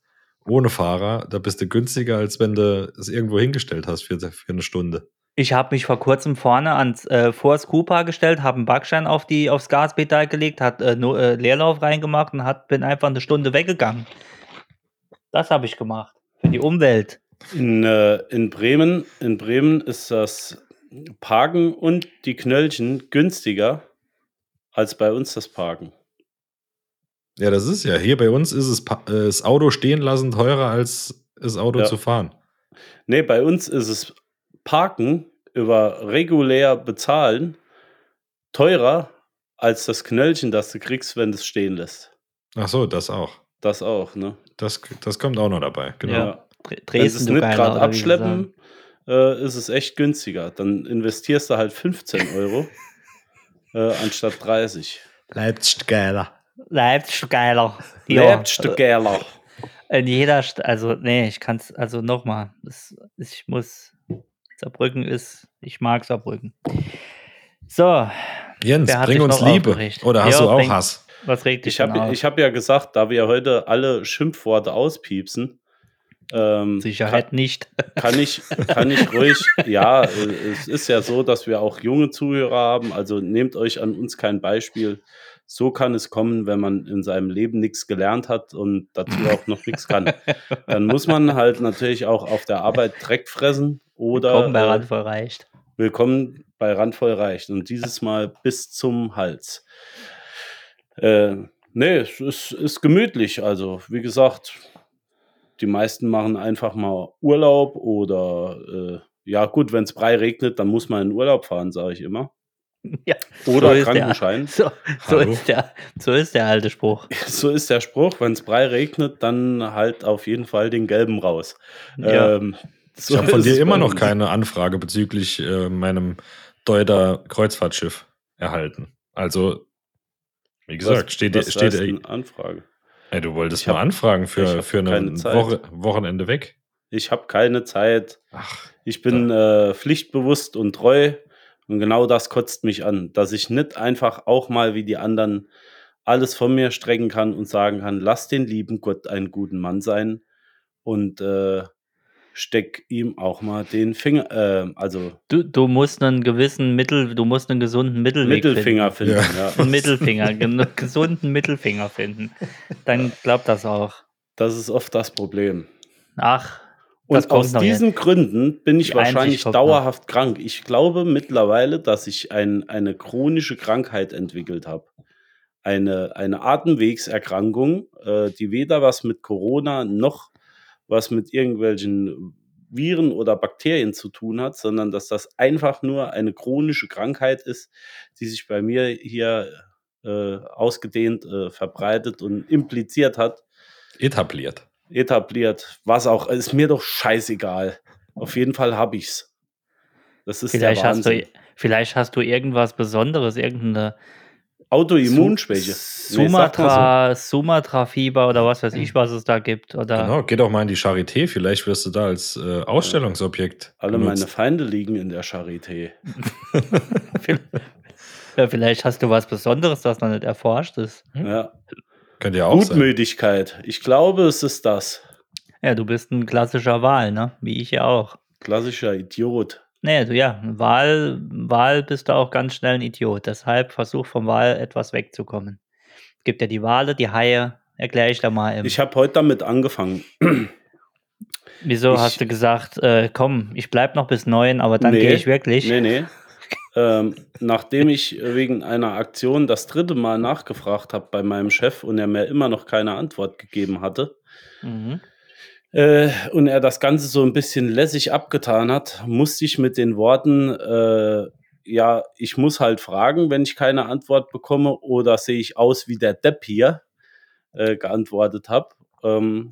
ohne 0.46 0.70
Fahrer. 0.70 1.26
Da 1.28 1.38
bist 1.40 1.60
du 1.60 1.66
günstiger, 1.66 2.18
als 2.18 2.38
wenn 2.38 2.54
du 2.54 2.92
es 2.96 3.08
irgendwo 3.08 3.40
hingestellt 3.40 3.88
hast 3.88 4.02
für, 4.02 4.18
für 4.20 4.52
eine 4.52 4.62
Stunde. 4.62 5.08
Ich 5.36 5.52
habe 5.52 5.74
mich 5.74 5.86
vor 5.86 5.98
kurzem 5.98 6.36
vorne 6.36 6.76
ans 6.76 7.04
äh, 7.06 7.32
vors 7.32 7.66
Kupa 7.66 8.04
gestellt, 8.04 8.42
habe 8.42 8.58
einen 8.58 8.66
Backstein 8.66 9.08
auf 9.08 9.26
die 9.26 9.50
aufs 9.50 9.68
Gaspedal 9.68 10.28
gelegt, 10.28 10.60
hat 10.60 10.80
äh, 10.80 10.94
nur 10.94 11.18
äh, 11.18 11.34
Leerlauf 11.34 11.82
reingemacht 11.82 12.32
und 12.32 12.44
hat, 12.44 12.68
bin 12.68 12.84
einfach 12.84 13.08
eine 13.08 13.20
Stunde 13.20 13.52
weggegangen. 13.52 14.06
Das 15.34 15.50
habe 15.50 15.66
ich 15.66 15.76
gemacht 15.76 16.14
für 16.40 16.48
die 16.48 16.60
Umwelt. 16.60 17.20
In, 17.52 17.82
äh, 17.82 18.18
in, 18.28 18.50
Bremen, 18.50 19.04
in 19.18 19.36
Bremen 19.36 19.80
ist 19.80 20.12
das 20.12 20.64
Parken 21.20 21.74
und 21.74 22.06
die 22.24 22.36
Knöllchen 22.36 23.10
günstiger 23.10 23.82
als 24.70 24.96
bei 24.96 25.12
uns 25.12 25.34
das 25.34 25.48
Parken. 25.48 25.92
Ja, 27.36 27.50
das 27.50 27.66
ist 27.66 27.82
ja. 27.84 27.96
Hier 27.96 28.16
bei 28.16 28.30
uns 28.30 28.52
ist 28.52 28.66
es 28.68 28.84
pa- 28.84 29.02
äh, 29.08 29.26
das 29.26 29.42
Auto 29.42 29.70
stehen 29.70 30.00
lassen 30.00 30.30
teurer 30.30 30.70
als 30.70 31.26
das 31.34 31.56
Auto 31.56 31.80
Ja. 31.80 31.84
zu 31.86 31.96
fahren. 31.96 32.32
Nee, 33.08 33.22
bei 33.22 33.42
uns 33.42 33.66
ist 33.66 33.88
es 33.88 34.14
Parken 34.62 35.26
über 35.52 36.06
regulär 36.12 36.76
bezahlen 36.76 37.56
teurer 38.52 39.10
als 39.56 39.86
das 39.86 40.04
Knöllchen, 40.04 40.52
das 40.52 40.70
du 40.70 40.78
kriegst, 40.78 41.16
wenn 41.16 41.32
du 41.32 41.38
es 41.38 41.44
stehen 41.44 41.76
lässt. 41.76 42.12
Ach 42.54 42.68
so, 42.68 42.86
das 42.86 43.10
auch. 43.10 43.40
Das 43.60 43.82
auch, 43.82 44.14
ne? 44.14 44.36
Das, 44.56 44.80
das 45.02 45.18
kommt 45.18 45.38
auch 45.38 45.48
noch 45.48 45.60
dabei. 45.60 45.94
Genau. 45.98 46.12
Ja. 46.12 46.44
Dre- 46.64 46.80
Wenn 46.92 47.00
sie 47.02 47.06
es 47.06 47.12
Dresden, 47.14 47.26
du 47.26 47.32
nicht 47.34 47.42
Geiler, 47.42 47.56
gerade 47.56 47.80
abschleppen, 47.80 48.54
äh, 49.06 49.42
ist 49.44 49.54
es 49.54 49.68
echt 49.68 49.96
günstiger. 49.96 50.50
Dann 50.50 50.86
investierst 50.86 51.50
du 51.50 51.56
halt 51.56 51.72
15 51.72 52.34
Euro 52.36 52.66
äh, 53.74 53.92
anstatt 54.02 54.34
30. 54.44 55.00
Leipzig 55.30 55.86
geiler. 55.86 56.32
Leipzig, 56.68 57.20
du 57.20 57.28
Geiler. 57.28 57.78
Du 58.06 58.74
Gerler. 58.76 59.20
in 59.88 60.06
jeder 60.06 60.42
St 60.42 60.64
also 60.64 60.94
nee, 60.94 61.26
ich 61.28 61.40
kann 61.40 61.56
es, 61.56 61.74
also 61.74 62.00
nochmal, 62.00 62.52
ich 63.16 63.44
muss, 63.48 63.92
Saarbrücken 64.58 65.02
ist, 65.02 65.48
ich 65.60 65.80
mag 65.80 66.04
Saarbrücken. 66.04 66.54
So, 67.66 68.08
Jens, 68.62 68.92
bring 69.04 69.20
uns 69.22 69.40
Liebe. 69.40 69.70
aufgeregt? 69.70 70.04
Oder 70.04 70.24
hast 70.24 70.34
Ja, 70.34 70.40
du 70.46 70.50
auch 70.50 70.58
bring- 70.58 70.70
Hass? 70.70 71.03
Was 71.26 71.44
regt 71.44 71.66
dich 71.66 71.74
Ich 71.74 71.80
habe 71.80 71.98
hab 71.98 72.38
ja 72.38 72.50
gesagt, 72.50 72.96
da 72.96 73.10
wir 73.10 73.26
heute 73.26 73.68
alle 73.68 74.04
Schimpfworte 74.04 74.72
auspiepsen, 74.72 75.60
ähm, 76.32 76.80
Sicherheit 76.80 77.32
nicht. 77.32 77.68
kann 77.96 78.18
ich, 78.18 78.42
kann 78.68 78.90
ich 78.90 79.12
ruhig, 79.12 79.38
ja, 79.66 80.04
äh, 80.04 80.52
es 80.52 80.68
ist 80.68 80.88
ja 80.88 81.02
so, 81.02 81.22
dass 81.22 81.46
wir 81.46 81.60
auch 81.60 81.80
junge 81.80 82.10
Zuhörer 82.10 82.56
haben, 82.56 82.92
also 82.92 83.20
nehmt 83.20 83.56
euch 83.56 83.82
an 83.82 83.94
uns 83.94 84.16
kein 84.16 84.40
Beispiel. 84.40 85.02
So 85.46 85.70
kann 85.70 85.94
es 85.94 86.08
kommen, 86.08 86.46
wenn 86.46 86.58
man 86.58 86.86
in 86.86 87.02
seinem 87.02 87.28
Leben 87.28 87.60
nichts 87.60 87.86
gelernt 87.86 88.30
hat 88.30 88.54
und 88.54 88.88
dazu 88.94 89.12
auch 89.30 89.46
noch 89.46 89.64
nichts 89.66 89.86
kann. 89.86 90.12
Dann 90.66 90.86
muss 90.86 91.06
man 91.06 91.34
halt 91.34 91.60
natürlich 91.60 92.06
auch 92.06 92.30
auf 92.30 92.46
der 92.46 92.62
Arbeit 92.62 92.94
Dreck 93.00 93.28
fressen 93.28 93.80
oder 93.94 94.42
Komm, 94.42 94.54
bei 94.54 94.60
äh, 94.60 94.64
Randvoll 94.64 95.02
reicht. 95.02 95.46
Willkommen 95.76 96.44
bei 96.58 96.72
Randvoll 96.72 97.12
reicht. 97.12 97.50
Und 97.50 97.68
dieses 97.68 98.00
Mal 98.00 98.32
bis 98.42 98.70
zum 98.70 99.16
Hals. 99.16 99.66
Äh, 100.96 101.36
nee, 101.72 101.96
es 101.98 102.20
ist, 102.20 102.52
ist 102.52 102.80
gemütlich. 102.80 103.42
Also, 103.42 103.80
wie 103.88 104.00
gesagt, 104.02 104.54
die 105.60 105.66
meisten 105.66 106.08
machen 106.08 106.36
einfach 106.36 106.74
mal 106.74 107.08
Urlaub 107.20 107.76
oder 107.76 108.56
äh, 108.72 108.98
ja, 109.24 109.46
gut, 109.46 109.72
wenn 109.72 109.84
es 109.84 109.92
Brei 109.94 110.16
regnet, 110.16 110.58
dann 110.58 110.68
muss 110.68 110.88
man 110.88 111.02
in 111.02 111.12
Urlaub 111.12 111.46
fahren, 111.46 111.72
sage 111.72 111.92
ich 111.94 112.00
immer. 112.02 112.32
Ja, 113.06 113.16
Oder 113.46 113.74
ist 113.74 113.86
der- 113.86 113.94
Krankenschein. 113.94 114.46
So, 114.48 114.64
so, 115.08 115.18
Hallo? 115.20 115.32
ist 115.32 115.48
der, 115.48 115.72
so 115.98 116.12
ist 116.12 116.34
der 116.34 116.46
alte 116.46 116.68
Spruch. 116.68 117.08
So 117.26 117.48
ist 117.50 117.70
der 117.70 117.80
Spruch, 117.80 118.20
wenn 118.20 118.32
es 118.32 118.42
Brei 118.42 118.66
regnet, 118.66 119.22
dann 119.22 119.62
halt 119.72 120.04
auf 120.04 120.26
jeden 120.26 120.44
Fall 120.44 120.68
den 120.68 120.86
gelben 120.86 121.18
raus. 121.18 121.56
Ja. 121.96 122.36
Ähm, 122.36 122.56
so 122.94 123.14
Ich 123.14 123.18
habe 123.18 123.28
von 123.30 123.42
dir 123.42 123.58
immer 123.58 123.78
noch 123.78 123.94
keine 123.94 124.28
Anfrage 124.28 124.78
bezüglich 124.78 125.40
äh, 125.40 125.68
meinem 125.70 126.18
Deuter 126.66 127.24
Kreuzfahrtschiff 127.28 128.06
erhalten. 128.36 128.92
Also, 129.14 129.66
wie 130.66 130.78
gesagt, 130.78 131.06
Was- 131.06 131.12
steht, 131.12 131.34
was 131.34 131.52
steht 131.52 131.74
eine 131.74 132.04
Anfrage. 132.04 132.62
ey, 133.10 133.20
du 133.20 133.34
wolltest 133.34 133.66
hab- 133.66 133.74
mal 133.74 133.80
anfragen 133.82 134.26
für, 134.26 134.62
für 134.62 134.78
ein. 134.78 135.22
Woche, 135.24 135.60
Wochenende 135.70 136.26
weg. 136.26 136.56
Ich 136.90 137.10
habe 137.10 137.26
keine 137.26 137.64
Zeit. 137.64 138.20
Ach, 138.30 138.70
Ich 138.84 139.02
bin 139.02 139.30
äh, 139.30 139.74
pflichtbewusst 139.74 140.56
und 140.56 140.74
treu 140.74 141.12
und 141.66 141.78
genau 141.80 142.06
das 142.06 142.28
kotzt 142.30 142.62
mich 142.64 142.84
an, 142.84 143.12
dass 143.12 143.32
ich 143.32 143.50
nicht 143.50 143.76
einfach 143.76 144.26
auch 144.26 144.48
mal 144.48 144.74
wie 144.74 144.84
die 144.84 144.96
anderen 144.96 145.48
alles 146.04 146.34
von 146.34 146.54
mir 146.54 146.70
strecken 146.70 147.08
kann 147.08 147.32
und 147.34 147.46
sagen 147.48 147.80
kann, 147.80 147.98
lass 147.98 148.28
den 148.28 148.46
lieben 148.46 148.80
Gott 148.82 149.06
einen 149.08 149.30
guten 149.30 149.58
Mann 149.58 149.80
sein 149.80 150.20
und 150.82 151.20
äh, 151.22 151.62
steck 152.34 152.84
ihm 152.88 153.16
auch 153.16 153.40
mal 153.42 153.64
den 153.64 153.94
Finger, 153.94 154.30
äh, 154.30 154.72
also 154.76 155.12
Du, 155.28 155.42
du 155.42 155.66
musst 155.68 156.02
einen 156.02 156.22
gewissen 156.22 156.74
Mittel, 156.76 157.14
du 157.14 157.24
musst 157.24 157.50
einen 157.50 157.60
gesunden 157.60 158.02
Mittelweg 158.02 158.44
Mittelfinger 158.44 158.90
finden. 158.90 159.14
Ja. 159.14 159.20
Ja. 159.22 159.48
finden. 159.48 159.60
Einen 159.62 159.70
Mittelfinger, 159.70 160.26
einen 160.26 160.66
gesunden 160.76 161.30
Mittelfinger 161.32 161.88
finden. 161.88 162.32
Dann 162.84 163.12
glaubt 163.22 163.48
das 163.48 163.64
auch. 163.64 163.94
Das 164.36 164.56
ist 164.58 164.68
oft 164.68 164.94
das 164.94 165.12
Problem. 165.12 165.66
Ach, 166.16 166.60
das 167.08 167.26
Und 167.26 167.32
aus 167.32 167.52
diesen 167.52 167.94
Gründen 167.94 168.62
bin 168.64 168.80
ich 168.80 168.88
Die 168.88 168.94
wahrscheinlich 168.94 169.42
kommt 169.44 169.54
noch. 169.54 169.62
dauerhaft 169.62 170.08
krank. 170.08 170.38
Ich 170.40 170.64
glaube 170.64 171.04
mittlerweile, 171.04 171.78
dass 171.78 172.06
ich 172.06 172.32
ein, 172.32 172.68
eine 172.68 172.94
chronische 172.94 173.56
Krankheit 173.56 174.12
entwickelt 174.12 174.66
habe. 174.66 174.86
eine, 175.62 176.14
eine 176.16 176.42
Atemwegserkrankung, 176.42 177.86
äh, 178.04 178.30
die 178.30 178.50
weder 178.50 178.82
was 178.82 179.04
mit 179.04 179.22
Corona 179.22 179.84
noch 179.84 180.30
was 180.88 181.10
mit 181.10 181.32
irgendwelchen 181.32 182.34
Viren 182.70 183.12
oder 183.12 183.36
Bakterien 183.36 183.92
zu 183.92 184.08
tun 184.08 184.40
hat, 184.40 184.56
sondern 184.56 184.90
dass 184.90 185.08
das 185.08 185.38
einfach 185.38 185.82
nur 185.82 186.12
eine 186.12 186.32
chronische 186.32 186.88
Krankheit 186.88 187.42
ist, 187.42 187.70
die 188.18 188.26
sich 188.26 188.48
bei 188.48 188.62
mir 188.62 188.88
hier 188.88 189.52
äh, 190.04 190.36
ausgedehnt 190.36 191.24
äh, 191.24 191.50
verbreitet 191.50 192.20
und 192.20 192.50
impliziert 192.50 193.16
hat, 193.16 193.42
Etabliert. 193.98 194.66
etabliert, 194.90 195.80
was 195.84 196.06
auch, 196.06 196.28
ist 196.28 196.52
mir 196.52 196.68
doch 196.68 196.82
scheißegal. 196.82 197.78
Auf 198.14 198.36
jeden 198.36 198.54
Fall 198.54 198.76
habe 198.76 198.96
ich's. 198.96 199.32
Das 200.26 200.42
ist 200.42 200.50
Vielleicht 200.50 200.82
der 200.82 200.90
hast, 200.90 201.06
du, 201.06 201.10
Wahnsinn. 201.10 201.28
vielleicht 201.54 201.96
hast 201.96 202.16
du 202.16 202.20
irgendwas 202.20 202.74
Besonderes, 202.74 203.36
irgendeine 203.36 203.94
Autoimmunschwäche. 204.74 205.70
Nee, 205.70 206.26
Sumatra, 206.28 207.14
Sumatra-Fieber 207.14 208.28
oder 208.28 208.44
was 208.44 208.62
weiß 208.62 208.74
ich, 208.74 208.94
was 208.94 209.10
es 209.10 209.24
da 209.24 209.38
gibt. 209.38 209.74
Oder 209.74 210.02
Genau, 210.02 210.22
geh 210.22 210.36
doch 210.36 210.50
mal 210.50 210.62
in 210.62 210.68
die 210.68 210.76
Charité, 210.76 211.26
vielleicht 211.26 211.66
wirst 211.66 211.86
du 211.86 211.90
da 211.90 212.06
als 212.06 212.36
äh, 212.36 212.60
Ausstellungsobjekt. 212.62 213.74
Alle 213.78 213.92
meine 213.98 214.14
benutzt. 214.14 214.30
Feinde 214.30 214.64
liegen 214.64 214.96
in 214.96 215.08
der 215.08 215.24
Charité. 215.24 215.92
ja, 218.36 218.48
vielleicht 218.48 218.84
hast 218.84 219.02
du 219.02 219.08
was 219.10 219.26
Besonderes, 219.26 219.82
das 219.82 220.00
noch 220.00 220.08
nicht 220.08 220.24
erforscht 220.24 220.76
ist. 220.78 221.04
Ja. 221.14 221.52
Könnte 222.20 222.38
ja 222.38 222.46
auch 222.46 222.60
sein. 222.62 222.76
Gutmütigkeit. 222.76 223.60
Ich 223.64 223.80
glaube, 223.80 224.24
es 224.24 224.42
ist 224.42 224.66
das. 224.66 225.02
Ja, 225.62 225.74
du 225.74 225.84
bist 225.84 226.10
ein 226.10 226.26
klassischer 226.26 226.82
Wal, 226.82 227.12
ne? 227.12 227.32
Wie 227.40 227.60
ich 227.60 227.70
ja 227.70 227.84
auch. 227.84 228.16
Klassischer 228.40 228.94
Idiot. 228.94 229.63
Nee, 229.86 230.06
du, 230.06 230.14
ja, 230.14 230.40
Wahl, 230.42 231.18
Wahl 231.30 231.82
bist 231.82 232.08
du 232.08 232.14
auch 232.14 232.30
ganz 232.30 232.54
schnell 232.54 232.76
ein 232.76 232.80
Idiot. 232.80 233.26
Deshalb 233.26 233.70
versuch 233.70 234.06
vom 234.06 234.26
Wahl 234.26 234.56
etwas 234.58 234.94
wegzukommen. 234.94 235.60
Es 236.18 236.24
gibt 236.24 236.40
ja 236.40 236.46
die 236.46 236.62
Wale, 236.62 236.94
die 236.94 237.10
Haie, 237.10 237.58
erkläre 237.76 238.10
ich 238.10 238.18
da 238.20 238.30
mal. 238.30 238.52
Im, 238.56 238.64
Ich 238.64 238.78
habe 238.80 238.94
heute 238.94 239.12
damit 239.12 239.42
angefangen. 239.42 240.02
wieso 241.60 241.92
ich- 241.92 242.00
hast 242.00 242.18
du 242.18 242.26
gesagt, 242.26 242.78
äh, 242.82 243.10
komm, 243.12 243.50
ich 243.54 243.70
bleib 243.70 243.94
noch 243.94 244.06
bis 244.06 244.24
neun, 244.24 244.62
aber 244.62 244.78
dann 244.78 244.94
gehe 244.94 245.12
ich 245.12 245.26
wirklich? 245.26 245.68
Nee, 245.68 245.82
nee. 245.82 246.04
ähm, 246.76 247.14
nachdem 247.40 247.90
ich 247.90 248.18
wegen 248.22 248.62
einer 248.62 248.92
Aktion 248.94 249.46
das 249.46 249.66
dritte 249.66 249.94
Mal 249.94 250.16
nachgefragt 250.18 250.94
habe 250.94 251.08
bei 251.10 251.22
meinem 251.22 251.50
Chef 251.50 251.84
und 251.84 251.98
er 251.98 252.06
mir 252.06 252.24
immer 252.24 252.48
noch 252.48 252.64
keine 252.64 252.92
Antwort 252.94 253.38
gegeben 253.38 253.80
hatte 253.82 254.16
Mhm. 254.62 255.00
Äh, 255.74 256.10
und 256.30 256.46
er 256.46 256.60
das 256.60 256.78
Ganze 256.78 257.08
so 257.08 257.24
ein 257.24 257.32
bisschen 257.32 257.68
lässig 257.68 258.12
abgetan 258.12 258.70
hat, 258.70 259.02
musste 259.08 259.44
ich 259.44 259.58
mit 259.58 259.76
den 259.76 259.96
Worten, 259.96 260.50
äh, 260.50 261.26
ja, 261.64 262.04
ich 262.16 262.36
muss 262.36 262.60
halt 262.60 262.80
fragen, 262.80 263.28
wenn 263.28 263.42
ich 263.42 263.56
keine 263.56 263.86
Antwort 263.86 264.30
bekomme 264.30 264.78
oder 264.78 265.18
sehe 265.18 265.40
ich 265.40 265.56
aus 265.56 265.88
wie 265.88 265.96
der 265.96 266.14
Depp 266.14 266.44
hier, 266.44 266.82
äh, 267.54 267.76
geantwortet 267.76 268.48
habe. 268.48 268.68
Ähm, 269.02 269.50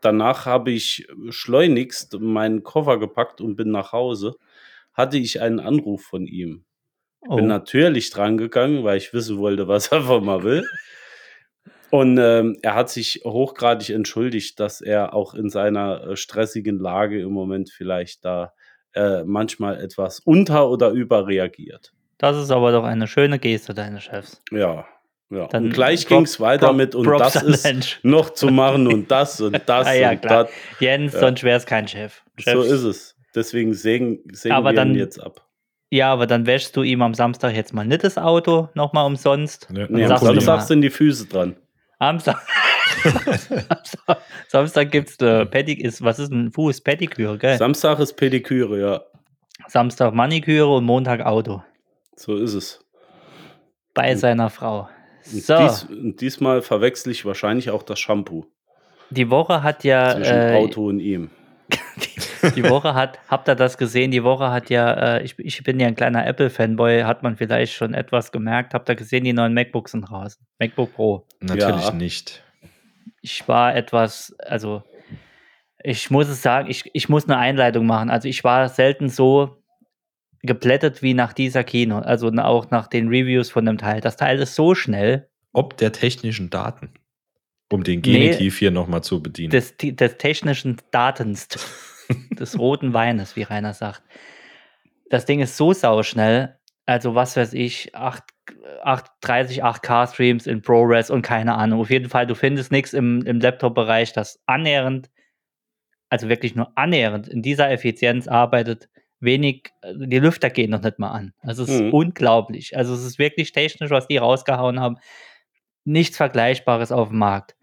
danach 0.00 0.46
habe 0.46 0.72
ich 0.72 1.06
schleunigst 1.28 2.18
meinen 2.18 2.64
Koffer 2.64 2.98
gepackt 2.98 3.40
und 3.40 3.54
bin 3.54 3.70
nach 3.70 3.92
Hause. 3.92 4.34
Hatte 4.92 5.16
ich 5.16 5.40
einen 5.40 5.60
Anruf 5.60 6.02
von 6.02 6.26
ihm. 6.26 6.64
Oh. 7.28 7.36
Bin 7.36 7.46
natürlich 7.46 8.10
dran 8.10 8.36
gegangen, 8.36 8.82
weil 8.82 8.96
ich 8.96 9.14
wissen 9.14 9.38
wollte, 9.38 9.68
was 9.68 9.92
er 9.92 10.02
von 10.02 10.24
mir 10.24 10.42
will. 10.42 10.66
Und 11.94 12.16
ähm, 12.16 12.56
er 12.62 12.74
hat 12.74 12.88
sich 12.88 13.20
hochgradig 13.22 13.90
entschuldigt, 13.90 14.58
dass 14.58 14.80
er 14.80 15.12
auch 15.12 15.34
in 15.34 15.50
seiner 15.50 16.02
äh, 16.08 16.16
stressigen 16.16 16.78
Lage 16.78 17.20
im 17.20 17.32
Moment 17.32 17.68
vielleicht 17.70 18.24
da 18.24 18.54
äh, 18.94 19.24
manchmal 19.24 19.78
etwas 19.78 20.18
unter- 20.20 20.70
oder 20.70 20.88
überreagiert. 20.88 21.92
Das 22.16 22.38
ist 22.38 22.50
aber 22.50 22.72
doch 22.72 22.84
eine 22.84 23.06
schöne 23.06 23.38
Geste 23.38 23.74
deines 23.74 24.04
Chefs. 24.04 24.40
Ja, 24.50 24.86
ja. 25.28 25.48
Dann 25.48 25.64
und 25.64 25.74
gleich 25.74 26.06
ging 26.06 26.22
es 26.22 26.40
weiter 26.40 26.68
Prop- 26.68 26.76
mit 26.76 26.94
und 26.94 27.04
Props 27.04 27.34
das 27.34 27.42
ist 27.42 27.64
Mensch. 27.64 28.00
noch 28.02 28.30
zu 28.30 28.46
machen 28.48 28.86
und 28.86 29.10
das 29.10 29.38
und 29.42 29.60
das 29.66 29.86
Ah 29.86 29.92
ja, 29.92 30.10
und 30.12 30.22
klar. 30.22 30.44
das. 30.44 30.52
Jens, 30.80 31.12
Ja. 31.12 31.20
sonst 31.20 31.42
wäre 31.42 31.58
es 31.58 31.66
kein 31.66 31.86
Chef. 31.88 32.22
So 32.38 32.42
Chefs- 32.62 32.70
ist 32.70 32.82
es. 32.84 33.16
Deswegen 33.34 33.74
sägen, 33.74 34.20
sägen 34.32 34.54
Aber 34.54 34.70
wir 34.70 34.76
dann- 34.76 34.92
ihn 34.92 34.98
jetzt 34.98 35.18
ab. 35.22 35.46
Ja, 35.90 36.10
aber 36.10 36.26
dann 36.26 36.46
wäschst 36.46 36.74
du 36.74 36.82
ihm 36.84 37.02
am 37.02 37.12
Samstag 37.12 37.54
jetzt 37.54 37.74
mal 37.74 37.84
nicht 37.84 38.02
das 38.02 38.16
Auto 38.16 38.70
nochmal 38.74 39.04
umsonst. 39.04 39.68
Ja, 39.74 39.86
Nee, 39.90 40.04
am 40.04 40.08
sagst 40.08 40.22
du 40.22 40.26
Samstag 40.28 40.56
mal. 40.56 40.60
sind 40.62 40.80
die 40.80 40.88
Füße 40.90 41.26
dran. 41.26 41.56
Am 42.02 42.18
Sa 42.18 42.40
Samstag, 43.02 44.18
Samstag 44.48 44.90
gibt's 44.90 45.16
äh, 45.20 45.46
Pedik 45.46 45.80
ist, 45.80 46.02
was 46.02 46.18
ist 46.18 46.32
ein 46.32 46.52
Fuß? 46.52 46.80
Pediküre, 46.82 47.38
gell? 47.38 47.56
Samstag 47.58 47.98
ist 47.98 48.14
Pediküre, 48.14 48.80
ja. 48.80 49.02
Samstag 49.68 50.12
Maniküre 50.14 50.74
und 50.74 50.84
Montag 50.84 51.20
Auto. 51.20 51.62
So 52.16 52.36
ist 52.36 52.54
es. 52.54 52.84
Bei 53.94 54.14
seiner 54.14 54.50
Frau. 54.50 54.88
Und, 55.32 55.42
So, 55.42 55.56
dies, 55.58 55.84
und 55.84 56.20
diesmal 56.20 56.62
verwechsel 56.62 57.12
ich 57.12 57.24
wahrscheinlich 57.24 57.70
auch 57.70 57.82
das 57.82 57.98
Shampoo 58.00 58.46
die 59.12 59.30
Woche 59.30 59.62
hat 59.62 59.84
ja 59.84 60.14
zwischen 60.14 60.34
äh, 60.34 60.54
Auto 60.56 60.86
und 60.88 61.00
ihm. 61.00 61.30
Die 61.96 62.20
Woche 62.64 62.94
hat, 62.94 63.18
habt 63.28 63.48
ihr 63.48 63.54
das 63.54 63.78
gesehen? 63.78 64.10
Die 64.10 64.22
Woche 64.24 64.50
hat 64.50 64.68
ja, 64.70 65.16
äh, 65.16 65.22
ich, 65.22 65.38
ich 65.38 65.62
bin 65.62 65.78
ja 65.80 65.86
ein 65.88 65.94
kleiner 65.94 66.26
Apple-Fanboy, 66.26 67.02
hat 67.02 67.22
man 67.22 67.36
vielleicht 67.36 67.72
schon 67.74 67.94
etwas 67.94 68.32
gemerkt. 68.32 68.74
Habt 68.74 68.88
ihr 68.88 68.94
gesehen, 68.96 69.24
die 69.24 69.32
neuen 69.32 69.54
MacBooks 69.54 69.92
sind 69.92 70.02
draußen? 70.02 70.44
MacBook 70.58 70.94
Pro. 70.94 71.26
Natürlich 71.40 71.86
Ja. 71.86 71.92
nicht. 71.92 72.42
Ich 73.20 73.46
war 73.48 73.74
etwas, 73.76 74.34
also 74.46 74.82
ich 75.82 76.10
muss 76.10 76.28
es 76.28 76.42
sagen, 76.42 76.68
ich, 76.70 76.90
ich 76.92 77.08
muss 77.08 77.24
eine 77.24 77.38
Einleitung 77.38 77.86
machen. 77.86 78.10
Also 78.10 78.28
ich 78.28 78.42
war 78.44 78.68
selten 78.68 79.08
so 79.08 79.62
geplättet 80.42 81.02
wie 81.02 81.14
nach 81.14 81.32
dieser 81.32 81.62
Kino, 81.64 81.98
also 81.98 82.28
auch 82.38 82.70
nach 82.70 82.88
den 82.88 83.08
Reviews 83.08 83.50
von 83.50 83.64
dem 83.64 83.78
Teil. 83.78 84.00
Das 84.00 84.16
Teil 84.16 84.40
ist 84.40 84.54
so 84.56 84.74
schnell, 84.74 85.28
Ob 85.52 85.76
der 85.76 85.92
technischen 85.92 86.50
Daten. 86.50 86.90
Um 87.70 87.84
den 87.84 88.00
Nee. 88.00 88.12
Genitiv 88.12 88.58
hier 88.58 88.70
nochmal 88.70 89.02
zu 89.02 89.22
bedienen. 89.22 89.50
des, 89.50 89.76
des 89.78 90.16
technischen 90.18 90.76
Datens, 90.90 91.48
des 92.38 92.58
roten 92.58 92.92
Weines, 92.94 93.36
wie 93.36 93.42
Rainer 93.42 93.74
sagt. 93.74 94.02
Das 95.10 95.24
Ding 95.26 95.40
ist 95.40 95.56
so 95.56 95.72
sauschnell, 95.72 96.58
also 96.86 97.14
was 97.14 97.36
weiß 97.36 97.52
ich, 97.54 97.94
8, 97.94 98.22
8, 98.82 99.04
30 99.20 99.62
8K-Streams 99.64 100.46
in 100.46 100.62
ProRes 100.62 101.10
und 101.10 101.22
keine 101.22 101.54
Ahnung. 101.54 101.80
Auf 101.80 101.90
jeden 101.90 102.08
Fall, 102.08 102.26
du 102.26 102.34
findest 102.34 102.72
nichts 102.72 102.92
im, 102.92 103.22
im 103.26 103.40
Laptop-Bereich, 103.40 104.12
das 104.12 104.40
annähernd, 104.46 105.10
also 106.08 106.28
wirklich 106.28 106.54
nur 106.54 106.72
annähernd 106.76 107.28
in 107.28 107.42
dieser 107.42 107.70
Effizienz 107.70 108.26
arbeitet. 108.28 108.88
Wenig, 109.20 109.70
äh, 109.82 109.94
die 109.96 110.18
Lüfter 110.18 110.50
gehen 110.50 110.70
noch 110.70 110.82
nicht 110.82 110.98
mal 110.98 111.10
an. 111.10 111.32
Also 111.40 111.62
es 111.62 111.68
ist 111.70 111.80
Mhm. 111.82 111.92
unglaublich. 111.92 112.76
Also 112.76 112.94
es 112.94 113.04
ist 113.04 113.18
wirklich 113.18 113.52
technisch, 113.52 113.90
was 113.90 114.08
die 114.08 114.16
rausgehauen 114.16 114.80
haben. 114.80 114.96
Nichts 115.84 116.16
Vergleichbares 116.16 116.90
auf 116.90 117.08
dem 117.08 117.18
Markt. 117.18 117.54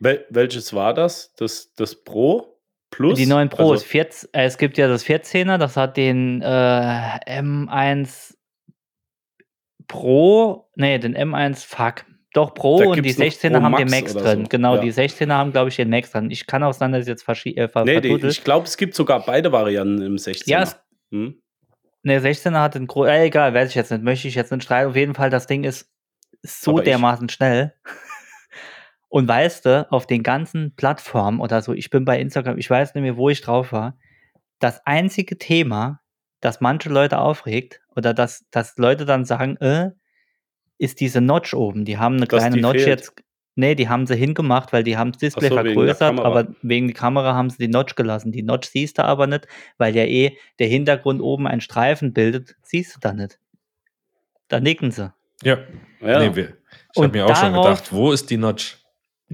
Wel 0.00 0.26
welches 0.30 0.74
war 0.74 0.92
das? 0.94 1.32
Das, 1.36 1.72
das 1.74 2.02
Pro 2.04 2.55
Plus? 2.90 3.18
Die 3.18 3.26
neuen 3.26 3.48
Pros. 3.48 3.82
Also, 3.82 3.84
14, 3.86 4.28
äh, 4.32 4.44
es 4.44 4.58
gibt 4.58 4.78
ja 4.78 4.88
das 4.88 5.04
14er, 5.04 5.58
das 5.58 5.76
hat 5.76 5.96
den 5.96 6.40
äh, 6.42 6.46
M1 6.46 8.34
Pro, 9.88 10.68
nee, 10.76 10.98
den 10.98 11.16
M1 11.16 11.66
Fuck. 11.66 12.04
Doch 12.32 12.52
Pro 12.54 12.76
und 12.76 12.96
die 12.96 13.02
gibt's 13.02 13.18
noch 13.18 13.26
16er 13.26 13.58
Pro 13.58 13.62
haben 13.62 13.76
den 13.76 13.88
Max 13.88 14.12
drin. 14.12 14.42
so. 14.42 14.48
Genau, 14.48 14.74
Ja. 14.74 14.80
die 14.82 14.92
16er 14.92 15.32
haben, 15.32 15.52
glaube 15.52 15.70
ich, 15.70 15.76
den 15.76 15.88
Max 15.88 16.10
drin. 16.10 16.30
Ich 16.30 16.46
kann 16.46 16.62
auch 16.62 16.74
sein, 16.74 16.92
dass 16.92 17.02
ich 17.02 17.08
jetzt 17.08 17.22
verschi 17.22 17.50
äh, 17.56 17.68
ver 17.68 17.84
nee, 17.84 18.00
die, 18.00 18.12
ich 18.14 18.44
glaube, 18.44 18.66
es 18.66 18.76
gibt 18.76 18.94
sogar 18.94 19.24
beide 19.24 19.52
Varianten 19.52 20.02
im 20.02 20.16
16er. 20.16 20.50
Ja, 20.50 20.62
es, 20.62 20.76
hm? 21.10 21.40
ne, 22.02 22.20
16er 22.20 22.60
hat 22.60 22.74
den 22.74 22.86
Gro 22.86 23.06
äh, 23.06 23.24
egal, 23.24 23.54
weiß 23.54 23.70
ich 23.70 23.74
jetzt 23.74 23.90
nicht, 23.90 24.02
möchte 24.02 24.28
ich 24.28 24.34
jetzt 24.34 24.52
nicht 24.52 24.64
streiten. 24.64 24.90
Auf 24.90 24.96
jeden 24.96 25.14
Fall, 25.14 25.30
das 25.30 25.46
Ding 25.46 25.64
ist 25.64 25.90
so 26.42 26.78
dermaßen 26.78 27.28
schnell. 27.28 27.72
Und 29.16 29.26
weißt 29.26 29.64
du, 29.64 29.90
auf 29.90 30.06
den 30.06 30.22
ganzen 30.22 30.74
Plattformen 30.76 31.40
oder 31.40 31.62
so, 31.62 31.72
ich 31.72 31.88
bin 31.88 32.04
bei 32.04 32.20
Instagram, 32.20 32.58
ich 32.58 32.68
weiß 32.68 32.94
nicht 32.94 33.02
mehr, 33.02 33.16
wo 33.16 33.30
ich 33.30 33.40
drauf 33.40 33.72
war, 33.72 33.96
das 34.58 34.84
einzige 34.84 35.38
Thema, 35.38 36.02
das 36.42 36.60
manche 36.60 36.90
Leute 36.90 37.16
aufregt 37.16 37.80
oder 37.96 38.12
dass, 38.12 38.44
dass 38.50 38.76
Leute 38.76 39.06
dann 39.06 39.24
sagen, 39.24 39.56
äh, 39.56 39.92
ist 40.76 41.00
diese 41.00 41.22
Notch 41.22 41.54
oben. 41.54 41.86
Die 41.86 41.96
haben 41.96 42.16
eine 42.16 42.26
Dass 42.26 42.40
kleine 42.40 42.60
Notch 42.60 42.82
fehlt. 42.82 42.88
jetzt. 42.88 43.12
Nee, 43.54 43.74
die 43.74 43.88
haben 43.88 44.06
sie 44.06 44.16
hingemacht, 44.16 44.74
weil 44.74 44.84
die 44.84 44.98
haben 44.98 45.12
das 45.12 45.20
Display 45.20 45.48
so, 45.48 45.56
wegen 45.56 45.64
vergrößert, 45.64 45.98
Kamera. 45.98 46.26
aber 46.26 46.54
wegen 46.60 46.88
der 46.88 46.96
Kamera 46.96 47.32
haben 47.34 47.48
sie 47.48 47.56
die 47.56 47.68
Notch 47.68 47.94
gelassen. 47.94 48.32
Die 48.32 48.42
Notch 48.42 48.68
siehst 48.68 48.98
du 48.98 49.04
aber 49.04 49.26
nicht, 49.26 49.48
weil 49.78 49.96
ja 49.96 50.04
eh 50.04 50.36
der 50.58 50.66
Hintergrund 50.66 51.22
oben 51.22 51.46
einen 51.46 51.62
Streifen 51.62 52.12
bildet, 52.12 52.54
siehst 52.60 52.96
du 52.96 53.00
da 53.00 53.14
nicht. 53.14 53.38
Da 54.48 54.60
nicken 54.60 54.90
sie. 54.90 55.10
ja. 55.42 55.56
Ja. 56.02 56.18
Nee, 56.18 56.36
wir, 56.36 56.58
ich 56.94 57.02
habe 57.02 57.16
mir 57.16 57.24
auch 57.24 57.34
schon 57.34 57.54
gedacht, 57.54 57.90
wo 57.94 58.12
ist 58.12 58.28
die 58.28 58.36
Notch? 58.36 58.76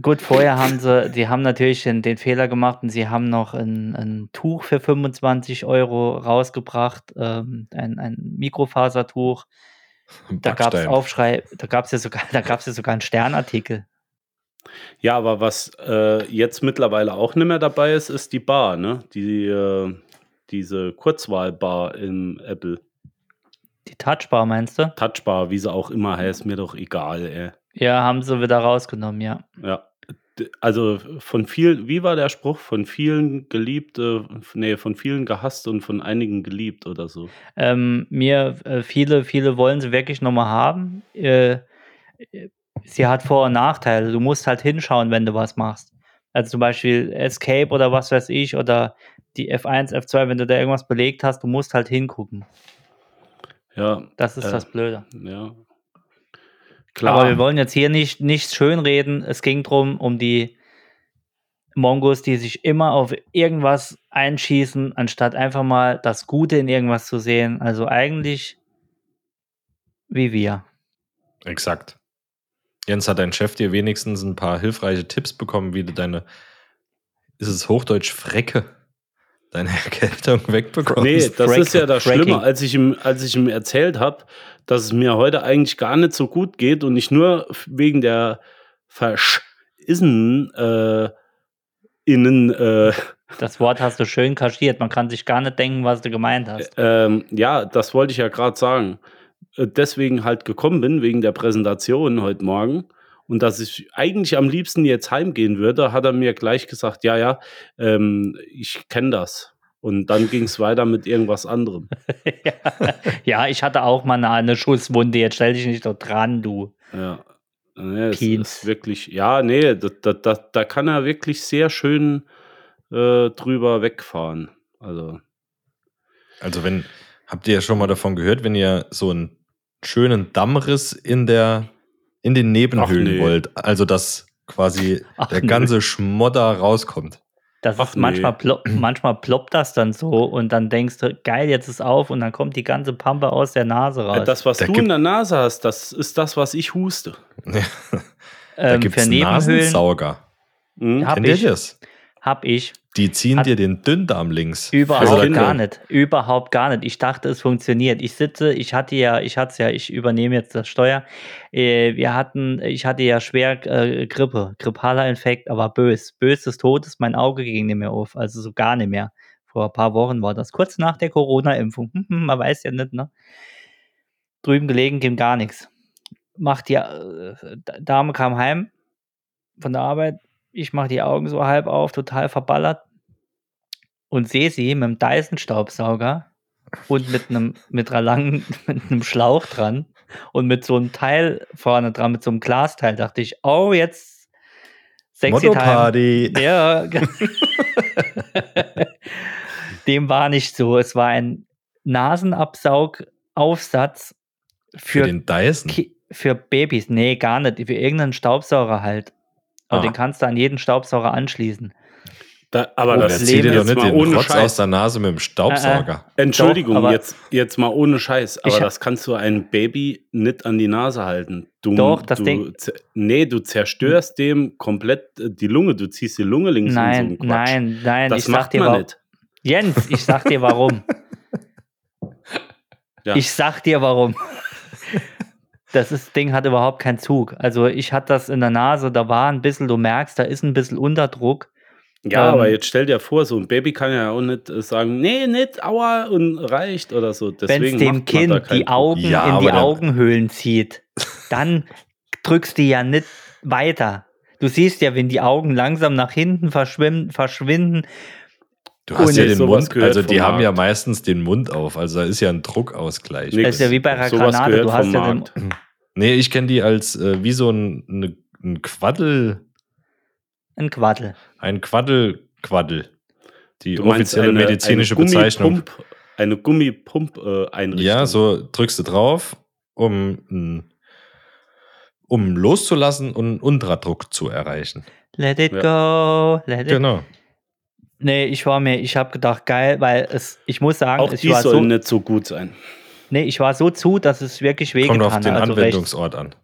Gut, 0.01 0.23
vorher 0.23 0.57
haben 0.57 0.79
sie, 0.79 1.11
die 1.11 1.29
haben 1.29 1.43
natürlich 1.43 1.83
den, 1.83 2.01
den 2.01 2.17
Fehler 2.17 2.49
gemacht 2.49 2.83
und 2.83 2.89
sie 2.89 3.09
haben 3.09 3.29
noch 3.29 3.53
ein, 3.53 3.95
ein 3.95 4.31
Tuch 4.33 4.65
für 4.65 4.81
25 4.81 5.67
Euro 5.67 6.17
rausgebracht, 6.17 7.13
ähm, 7.15 7.69
ein, 7.75 7.99
ein 7.99 8.17
Mikrofasertuch. 8.39 9.45
Da 10.31 10.53
gab 10.53 10.73
es. 10.73 10.87
Aufschrei, 10.87 11.43
da 11.59 11.67
gab 11.67 11.85
es 11.85 11.91
ja 11.91 11.99
sogar, 11.99 12.23
da 12.33 12.41
gab 12.41 12.61
es 12.61 12.67
ja 12.67 12.73
sogar 12.73 12.93
einen 12.93 13.03
Sternartikel. 13.03 13.87
Ja, 14.99 15.17
aber 15.17 15.41
was 15.41 15.73
äh, 15.79 16.25
jetzt 16.27 16.63
mittlerweile 16.63 17.13
auch 17.13 17.35
nicht 17.35 17.47
mehr 17.47 17.59
dabei 17.59 17.93
ist, 17.93 18.09
ist 18.09 18.33
die 18.33 18.41
Bar, 18.41 18.77
ne? 18.77 19.05
Die, 19.13 19.47
äh, 19.47 19.95
diese 20.51 20.93
Kurzwahlbar 20.93 21.97
im 21.97 22.41
Apple. 22.45 22.81
Die 23.89 23.97
Touchbar 23.97 24.47
meinst 24.47 24.79
du? 24.79 24.93
Touchbar, 24.97 25.51
wie 25.51 25.59
sie 25.59 25.71
auch 25.71 25.91
immer 25.91 26.17
heißt, 26.17 26.47
mir 26.47 26.57
doch 26.57 26.75
egal, 26.75 27.27
ey. 27.27 27.51
Ja, 27.75 28.03
haben 28.03 28.23
sie 28.23 28.41
wieder 28.41 28.59
rausgenommen, 28.59 29.21
ja. 29.21 29.45
Ja. 29.63 29.87
Also 30.61 30.99
von 31.19 31.47
vielen, 31.47 31.89
wie 31.89 32.03
war 32.03 32.17
der 32.17 32.31
Spruch? 32.31 32.57
Von 32.59 32.87
vielen 32.87 33.49
geliebt, 33.51 33.99
äh, 33.99 34.21
nee, 34.55 34.77
von 34.79 34.97
vielen 34.97 35.27
gehasst 35.27 35.69
und 35.69 35.83
von 35.83 36.01
einigen 36.01 36.43
geliebt 36.43 36.87
oder 36.87 37.09
so. 37.09 37.29
Ähm, 37.55 38.07
mir, 38.09 38.57
äh, 38.65 38.83
viele, 38.83 39.25
viele 39.25 39.59
wollen 39.59 39.81
sie 39.83 39.93
wirklich 39.93 40.23
nochmal 40.23 40.47
haben. 40.47 41.03
Äh, 41.13 41.59
sie 42.85 43.07
hat 43.07 43.23
Vor- 43.23 43.45
und 43.47 43.53
Nachteile. 43.53 44.11
Du 44.11 44.21
musst 44.21 44.47
halt 44.47 44.63
hinschauen, 44.63 45.11
wenn 45.11 45.27
du 45.27 45.35
was 45.35 45.57
machst. 45.57 45.93
Also 46.33 46.53
zum 46.53 46.61
Beispiel 46.61 47.13
Escape 47.13 47.69
oder 47.69 47.93
was 47.93 48.11
weiß 48.11 48.31
ich 48.31 48.57
oder 48.57 48.97
die 49.37 49.53
F1, 49.55 49.93
F2, 49.93 50.29
wenn 50.29 50.39
du 50.39 50.47
da 50.47 50.59
irgendwas 50.59 50.89
belegt 50.89 51.25
hast, 51.25 51.43
du 51.43 51.47
musst 51.47 51.75
halt 51.75 51.89
hingucken. 51.89 52.45
Ja, 53.77 54.03
Das 54.17 54.37
ist 54.39 54.47
Äh, 54.47 54.53
das 54.53 54.71
Blöde. 54.71 55.05
ja. 55.23 55.51
Klar. 56.95 57.15
Aber 57.21 57.29
wir 57.29 57.39
wollen 57.39 57.57
jetzt 57.57 57.73
hier 57.73 57.89
nicht 57.89 58.21
nichts 58.21 58.55
schönreden. 58.55 59.23
Es 59.23 59.43
ging 59.43 59.63
drum 59.63 59.99
um 59.99 60.19
die 60.19 60.57
Mongos, 61.75 62.21
die 62.23 62.37
sich 62.37 62.65
immer 62.67 62.93
auf 62.93 63.15
irgendwas 63.33 63.97
einschießen, 64.11 64.95
anstatt 64.97 65.35
einfach 65.35 65.63
mal 65.63 65.99
das 66.03 66.27
Gute 66.27 66.59
in 66.59 66.69
irgendwas 66.69 67.07
zu 67.07 67.19
sehen. 67.19 67.63
Also 67.63 67.87
eigentlich 67.89 68.59
wie 70.09 70.33
wir. 70.33 70.65
Exakt. 71.45 71.99
Jens, 72.87 73.09
hat 73.09 73.19
dein 73.19 73.33
Chef 73.33 73.55
dir 73.55 73.73
wenigstens 73.73 74.23
ein 74.23 74.37
paar 74.37 74.61
hilfreiche 74.61 75.09
Tipps 75.09 75.33
bekommen, 75.33 75.73
wie 75.73 75.85
du 75.85 75.93
deine, 75.93 76.25
ist 77.39 77.49
es 77.49 77.69
Hochdeutsch 77.69 78.13
Frecke, 78.13 78.65
deine 79.51 79.71
Erkältung 79.85 80.41
wegbekommst? 80.49 81.03
Nee, 81.05 81.19
das 81.19 81.51
Frack- 81.51 81.59
ist 81.59 81.75
ja 81.75 81.87
das 81.87 82.03
Fracking. 82.03 82.23
Schlimme, 82.25 82.41
als 82.43 82.61
ich, 82.61 82.75
ihm, 82.75 82.97
als 83.03 83.23
ich 83.23 83.35
ihm 83.35 83.49
erzählt 83.49 83.99
habe, 83.99 84.25
dass 84.67 84.85
es 84.85 84.93
mir 84.93 85.17
heute 85.17 85.43
eigentlich 85.43 85.77
gar 85.77 85.97
nicht 85.97 86.13
so 86.13 86.29
gut 86.29 86.59
geht 86.59 86.85
und 86.85 86.93
nicht 86.95 87.11
nur 87.11 87.47
wegen 87.67 88.01
der 88.01 88.41
Verschissen 88.89 90.53
äh, 90.55 91.11
innen, 92.05 92.51
äh, 92.53 92.93
Das 93.39 93.61
Wort 93.61 93.81
hast 93.81 93.99
du 94.01 94.05
schön 94.05 94.35
kaschiert. 94.35 94.81
Man 94.81 94.89
kann 94.89 95.11
sich 95.11 95.25
gar 95.25 95.41
nicht 95.41 95.59
denken, 95.59 95.85
was 95.85 96.01
du 96.01 96.11
gemeint 96.11 96.49
hast. 96.49 96.73
ähm, 96.77 97.25
ja, 97.31 97.65
das 97.65 97.95
wollte 97.95 98.13
ich 98.13 98.19
ja 98.19 98.29
gerade 98.29 98.59
sagen. 98.59 98.99
Äh, 99.57 99.67
Deswegen 99.69 100.25
halt 100.25 100.45
gekommen 100.45 100.81
bin, 100.81 101.03
wegen 101.03 101.21
der 101.21 101.33
Präsentation 101.33 102.23
heute 102.23 102.45
Morgen. 102.45 102.85
Und 103.27 103.43
dass 103.43 103.61
ich 103.61 103.89
eigentlich 103.95 104.37
am 104.37 104.49
liebsten 104.49 104.85
jetzt 104.85 105.11
heimgehen 105.11 105.57
würde, 105.59 105.93
hat 105.93 106.05
er 106.05 106.13
mir 106.13 106.35
gleich 106.35 106.67
gesagt, 106.67 107.05
ja, 107.05 107.17
ja, 107.17 107.39
ähm, 107.79 108.37
ich 108.51 108.89
kenne 108.89 109.11
das. 109.11 109.52
Und 109.83 110.07
dann 110.07 110.31
ging 110.31 110.45
es 110.45 110.61
weiter 110.61 110.85
mit 110.85 111.09
irgendwas 111.09 111.45
anderem. 111.45 111.89
ja, 113.25 113.49
ich 113.49 113.65
hatte 113.65 113.83
auch 113.83 114.05
mal 114.05 114.15
eine, 114.15 114.31
eine 114.31 114.57
Schusswunde. 114.57 115.19
Jetzt 115.19 115.35
stell 115.35 115.55
dich 115.55 115.67
nicht 115.67 115.85
dort 115.85 116.09
dran, 116.09 116.41
du. 116.41 116.73
Ja. 116.93 117.25
Nee, 117.75 118.11
es 118.11 118.23
ist 118.23 118.67
wirklich, 118.67 119.09
ja, 119.09 119.43
nee, 119.43 119.75
da, 119.75 119.89
da, 119.89 120.13
da, 120.13 120.35
da 120.35 120.65
kann 120.65 120.89
er 120.89 121.05
wirklich 121.05 121.43
sehr 121.43 121.69
schön 121.69 122.23
äh, 122.93 123.31
drüber 123.31 123.83
wegfahren. 123.83 124.51
Also, 124.79 125.21
Also 126.41 126.63
wenn, 126.63 126.85
habt 127.27 127.49
ihr 127.49 127.61
schon 127.61 127.79
mal 127.79 127.87
davon 127.87 128.15
gehört, 128.15 128.45
wenn 128.45 128.55
ihr 128.55 128.87
so 128.91 129.11
einen 129.11 129.37
schönen 129.83 130.33
Dammriss 130.33 130.93
in 130.93 131.27
der, 131.27 131.69
in 132.21 132.35
den 132.35 132.53
Nebenhöhlen 132.53 133.17
nee. 133.17 133.21
wollt, 133.21 133.57
also 133.57 133.85
dass 133.85 134.27
quasi 134.47 135.05
Ach, 135.17 135.29
der 135.29 135.41
ganze 135.41 135.81
Schmodder 135.81 136.59
rauskommt. 136.59 137.22
Das 137.63 137.79
Ach, 137.79 137.89
ist 137.89 137.97
manchmal, 137.97 138.33
nee. 138.33 138.39
plopp, 138.39 138.69
manchmal 138.69 139.15
ploppt 139.15 139.55
das 139.55 139.73
dann 139.73 139.93
so 139.93 140.25
und 140.25 140.53
dann 140.53 140.69
denkst 140.69 140.99
du, 140.99 141.15
geil, 141.15 141.49
jetzt 141.49 141.69
ist 141.69 141.81
auf 141.81 142.11
und 142.11 142.21
dann 142.21 142.33
kommt 142.33 142.57
die 142.57 142.65
ganze 142.65 142.93
Pampe 142.93 143.33
aus 143.33 143.53
der 143.53 143.65
Nase 143.65 144.05
raus. 144.05 144.19
äh, 144.19 144.25
das, 144.25 144.45
was 144.45 144.59
da 144.59 144.67
du 144.67 144.75
in 144.75 144.89
der 144.89 144.99
Nase 144.99 145.39
hast, 145.39 145.61
das 145.61 145.93
ist 145.93 146.19
das, 146.19 146.37
was 146.37 146.55
ich 146.55 146.75
huste. 146.75 147.15
da 148.57 148.75
ähm, 148.75 148.81
gibt 148.81 148.97
es 148.97 149.07
Nasensauger. 149.07 150.19
Mhm. 150.75 151.07
Kennt 151.07 151.27
ihr 151.27 151.35
ich, 151.35 151.43
das? 151.43 151.79
Hab 152.23 152.45
ich. 152.45 152.73
Die 152.97 153.11
ziehen 153.11 153.39
Hat- 153.39 153.47
dir 153.47 153.57
den 153.57 153.83
Dünndarm 153.83 154.31
links. 154.31 154.73
Überhaupt 154.73 155.33
gar 155.33 155.55
nicht. 155.55 155.81
Überhaupt 155.89 156.51
gar 156.53 156.69
nicht. 156.69 156.85
Ich 156.85 156.99
dachte, 156.99 157.29
es 157.31 157.41
funktioniert. 157.41 158.01
Ich 158.01 158.13
sitze, 158.13 158.53
ich 158.53 158.75
hatte 158.75 158.95
ja, 158.95 159.21
ich 159.21 159.37
hatte 159.39 159.63
ja, 159.63 159.71
ich 159.71 159.93
übernehme 159.93 160.35
jetzt 160.37 160.55
das 160.55 160.69
Steuer. 160.69 161.05
Äh, 161.51 161.97
wir 161.97 162.15
hatten, 162.15 162.61
ich 162.63 162.87
hatte 162.87 163.03
ja 163.03 163.21
schwer 163.21 163.67
äh, 163.67 164.07
Grippe, 164.07 164.55
grippaler 164.59 165.09
Infekt, 165.09 165.51
aber 165.51 165.71
bös. 165.71 166.13
Bös 166.13 166.43
des 166.45 166.59
Todes, 166.59 167.01
mein 167.01 167.15
Auge 167.15 167.45
ging 167.45 167.67
nicht 167.67 167.77
mehr 167.77 167.91
auf. 167.91 168.17
Also 168.17 168.41
so 168.41 168.53
gar 168.53 168.77
nicht 168.77 168.89
mehr. 168.89 169.13
Vor 169.47 169.65
ein 169.65 169.73
paar 169.73 169.93
Wochen 169.95 170.23
war 170.23 170.35
das. 170.35 170.53
Kurz 170.53 170.79
nach 170.79 170.97
der 170.97 171.11
Corona-Impfung. 171.11 171.91
Man 172.09 172.39
weiß 172.39 172.63
ja 172.63 172.71
nicht, 172.71 172.93
ne? 172.93 173.11
Drüben 174.43 174.69
gelegen 174.69 175.01
ging 175.01 175.17
gar 175.17 175.37
nichts. 175.37 175.69
Macht 176.37 176.69
die 176.69 176.75
äh, 176.75 177.35
Dame 177.81 178.13
kam 178.13 178.37
heim 178.37 178.71
von 179.61 179.73
der 179.73 179.83
Arbeit. 179.83 180.21
Ich 180.53 180.73
mache 180.73 180.89
die 180.89 181.03
Augen 181.03 181.29
so 181.29 181.45
halb 181.45 181.67
auf, 181.67 181.93
total 181.93 182.29
verballert 182.29 182.83
und 184.09 184.29
sehe 184.29 184.51
sie 184.51 184.75
mit 184.75 184.85
einem 184.85 184.99
Dyson-Staubsauger 184.99 186.31
und 186.89 187.11
mit 187.11 187.31
einem 187.31 187.55
mit 187.71 187.91
einer 187.91 188.03
langen 188.03 188.45
mit 188.67 188.83
einem 188.91 189.03
Schlauch 189.03 189.47
dran 189.47 189.87
und 190.33 190.47
mit 190.47 190.65
so 190.65 190.77
einem 190.77 190.93
Teil 190.93 191.47
vorne 191.55 191.93
dran, 191.93 192.13
mit 192.13 192.23
so 192.23 192.31
einem 192.31 192.41
Glasteil, 192.41 192.97
dachte 192.97 193.23
ich, 193.23 193.37
oh, 193.43 193.73
jetzt 193.73 194.29
sexy 195.13 195.41
Time. 195.41 195.55
Motto-Party. 195.55 196.35
Ja. 196.39 196.87
Dem 199.87 200.09
war 200.09 200.29
nicht 200.29 200.57
so. 200.57 200.79
Es 200.79 200.95
war 200.95 201.09
ein 201.09 201.47
Nasenabsaugaufsatz 201.85 204.15
Für 204.77 205.01
für, 205.01 205.03
den 205.05 205.27
Dyson. 205.27 205.71
Ki 205.71 205.97
für 206.11 206.35
Babys. 206.35 206.91
Nee, 206.91 207.17
gar 207.17 207.41
nicht. 207.41 207.67
Für 207.67 207.75
irgendeinen 207.75 208.13
Staubsauger 208.13 208.83
halt. 208.83 209.13
Aber 209.73 209.81
Ah. 209.81 209.83
den 209.83 209.93
kannst 209.95 210.21
du 210.23 210.27
an 210.27 210.37
jeden 210.37 210.59
Staubsauger 210.59 211.15
anschließen. 211.15 211.73
Da, 212.51 212.69
aber 212.77 212.97
Oh, 212.99 213.01
das 213.01 213.25
zieht 213.25 213.45
dir 213.45 213.55
doch 213.55 213.65
nicht 213.65 213.83
den 213.83 213.95
ohne 213.95 214.17
Rotz 214.17 214.31
aus 214.31 214.57
der 214.57 214.67
Nase 214.67 215.01
mit 215.01 215.13
dem 215.13 215.19
Staubsauger. 215.19 216.05
Entschuldigung, 216.17 216.75
Doch, 216.75 216.91
jetzt, 216.91 217.17
jetzt 217.31 217.57
mal 217.57 217.69
ohne 217.69 217.99
Scheiß, 217.99 218.45
aber 218.45 218.61
das 218.61 218.79
kannst 218.79 219.07
du 219.07 219.15
einem 219.15 219.49
Baby 219.49 220.07
nicht 220.13 220.45
an 220.45 220.59
die 220.59 220.69
Nase 220.69 221.07
halten. 221.07 221.49
Du, 221.63 221.75
Doch, 221.75 222.03
das 222.03 222.19
du, 222.19 222.25
Ding- 222.25 222.53
Nee, 222.93 223.25
du 223.25 223.39
zerstörst 223.39 224.19
dem 224.19 224.59
komplett 224.59 225.19
äh, 225.19 225.31
die 225.31 225.47
Lunge, 225.47 225.75
du 225.75 225.87
ziehst 225.87 226.19
die 226.19 226.25
Lunge 226.25 226.51
links 226.51 226.75
Nein, 226.75 227.13
und 227.13 227.17
so 227.17 227.23
ein 227.25 227.29
Quatsch. 227.31 227.49
nein, 227.55 227.81
nein. 227.83 228.11
das 228.11 228.19
ich 228.19 228.25
sag 228.27 228.33
macht 228.33 228.53
dir 228.53 228.61
man 228.65 228.79
nicht. 228.81 228.99
Jens, 229.43 229.89
ich 229.91 230.05
sag 230.05 230.25
dir 230.27 230.43
warum. 230.43 230.83
Ja. 233.05 233.17
Ich 233.17 233.33
sag 233.33 233.63
dir 233.65 233.81
warum. 233.81 234.15
Das 235.73 235.91
ist, 235.91 236.15
Ding 236.15 236.33
hat 236.33 236.47
überhaupt 236.47 236.81
keinen 236.81 236.99
Zug. 236.99 237.35
Also 237.39 237.67
ich 237.67 237.93
hatte 237.93 238.09
das 238.09 238.29
in 238.29 238.41
der 238.41 238.51
Nase, 238.51 238.93
da 238.93 239.09
war 239.09 239.31
ein 239.31 239.41
bisschen, 239.41 239.69
du 239.69 239.77
merkst, 239.77 240.19
da 240.19 240.23
ist 240.23 240.43
ein 240.43 240.53
bisschen 240.53 240.79
Unterdruck. 240.79 241.51
Ja, 242.05 242.29
Ähm, 242.29 242.35
aber 242.35 242.49
jetzt 242.49 242.67
stell 242.67 242.87
dir 242.87 243.01
vor, 243.01 243.25
so 243.25 243.37
ein 243.37 243.47
Baby 243.47 243.73
kann 243.73 243.93
ja 243.93 244.11
auch 244.11 244.21
nicht 244.21 244.51
äh, 244.51 244.61
sagen, 244.61 245.01
nee, 245.01 245.27
nicht, 245.27 245.63
aua, 245.63 246.05
und 246.05 246.39
reicht 246.39 246.93
oder 246.93 247.15
so. 247.15 247.33
Wenn 247.41 247.63
es 247.63 247.77
dem 247.77 248.05
Kind 248.05 248.43
die. 248.51 248.67
Augen 248.67 249.01
Ja, 249.01 249.39
in 249.39 249.45
die 249.45 249.53
Augenhöhlen 249.53 250.29
zieht, 250.29 250.83
dann 251.31 251.65
drückst 252.25 252.59
du 252.59 252.63
ja 252.63 252.83
nicht 252.83 253.07
weiter. 253.43 254.07
Du 254.41 254.49
siehst 254.49 254.81
ja, 254.81 254.97
wenn 254.97 255.09
die 255.09 255.21
Augen 255.21 255.55
langsam 255.55 255.95
nach 255.95 256.11
hinten 256.11 256.51
verschwimmen, 256.51 257.13
verschwinden, 257.13 257.87
Du 258.87 258.99
hast 258.99 259.17
ja 259.17 259.25
den 259.25 259.39
Mund, 259.39 259.77
also 259.77 260.03
die 260.03 260.21
haben 260.21 260.41
ja 260.41 260.49
Markt. 260.51 260.57
meistens 260.57 261.03
den 261.03 261.23
Mund 261.23 261.53
auf, 261.53 261.77
also 261.79 262.01
da 262.01 262.05
ist 262.05 262.21
ja 262.21 262.31
ein 262.31 262.43
Druckausgleich. 262.43 263.33
Nix. 263.33 263.47
das 263.47 263.55
ist 263.57 263.61
ja 263.61 263.71
wie 263.71 263.79
bei 263.79 263.93
einer 263.93 264.09
Sowas 264.09 264.37
Granate. 264.37 264.61
Du 264.63 264.73
hast 264.73 264.93
ja 264.93 265.07
den, 265.07 265.19
Markt. 265.19 265.33
Nee, 265.95 266.15
ich 266.15 266.31
kenne 266.31 266.49
die 266.49 266.63
als 266.63 266.97
äh, 266.97 267.23
wie 267.23 267.33
so 267.33 267.51
ein, 267.51 267.85
eine, 267.89 268.17
ein 268.43 268.61
Quaddel, 268.63 269.45
ein 270.57 270.71
Quaddel. 270.71 271.15
ein 271.39 271.61
Quaddel-Quaddel. 271.61 272.91
Die 273.63 273.77
Du 273.77 273.85
offizielle 273.85 274.33
medizinische 274.33 274.97
Bezeichnung. 274.97 275.63
Gummipump, 275.65 275.85
eine 276.17 276.37
Gummipump-Einrichtung. 276.37 277.87
Ja, 277.87 278.07
so 278.07 278.49
drückst 278.51 278.81
du 278.81 278.83
drauf, 278.83 279.37
um, 279.75 280.65
um 282.09 282.37
loszulassen 282.37 283.13
und 283.13 283.27
einen 283.27 283.41
Unterdruck 283.41 284.13
zu 284.13 284.29
erreichen. 284.29 284.85
Let 285.17 285.39
it 285.39 285.53
go, 285.53 286.41
let 286.47 286.63
it 286.63 286.69
Genau. 286.69 287.05
Nee, 288.03 288.25
ich 288.27 288.45
war 288.47 288.59
mir, 288.61 288.81
ich 288.81 288.97
habe 288.97 289.11
gedacht, 289.13 289.47
geil, 289.47 289.81
weil 289.81 290.09
es, 290.11 290.39
ich 290.47 290.61
muss 290.61 290.79
sagen, 290.79 291.01
Auch 291.03 291.13
ich 291.13 291.21
die 291.21 291.31
war 291.31 291.41
so, 291.43 291.51
sollen 291.51 291.69
nicht 291.69 291.85
so 291.85 292.01
gut 292.01 292.27
sein. 292.27 292.53
nee, 293.11 293.23
ich 293.23 293.39
war 293.41 293.55
so 293.55 293.71
zu, 293.71 293.99
dass 293.99 294.21
es 294.21 294.41
wirklich 294.43 294.73
Kommt 294.73 294.85
wehgetan 294.85 295.03
auf 295.03 295.21
den 295.21 295.35
hat. 295.35 295.41
Also 295.43 295.53
rechts. 295.55 295.77
Anwendungsort 295.77 296.15
an. 296.15 296.35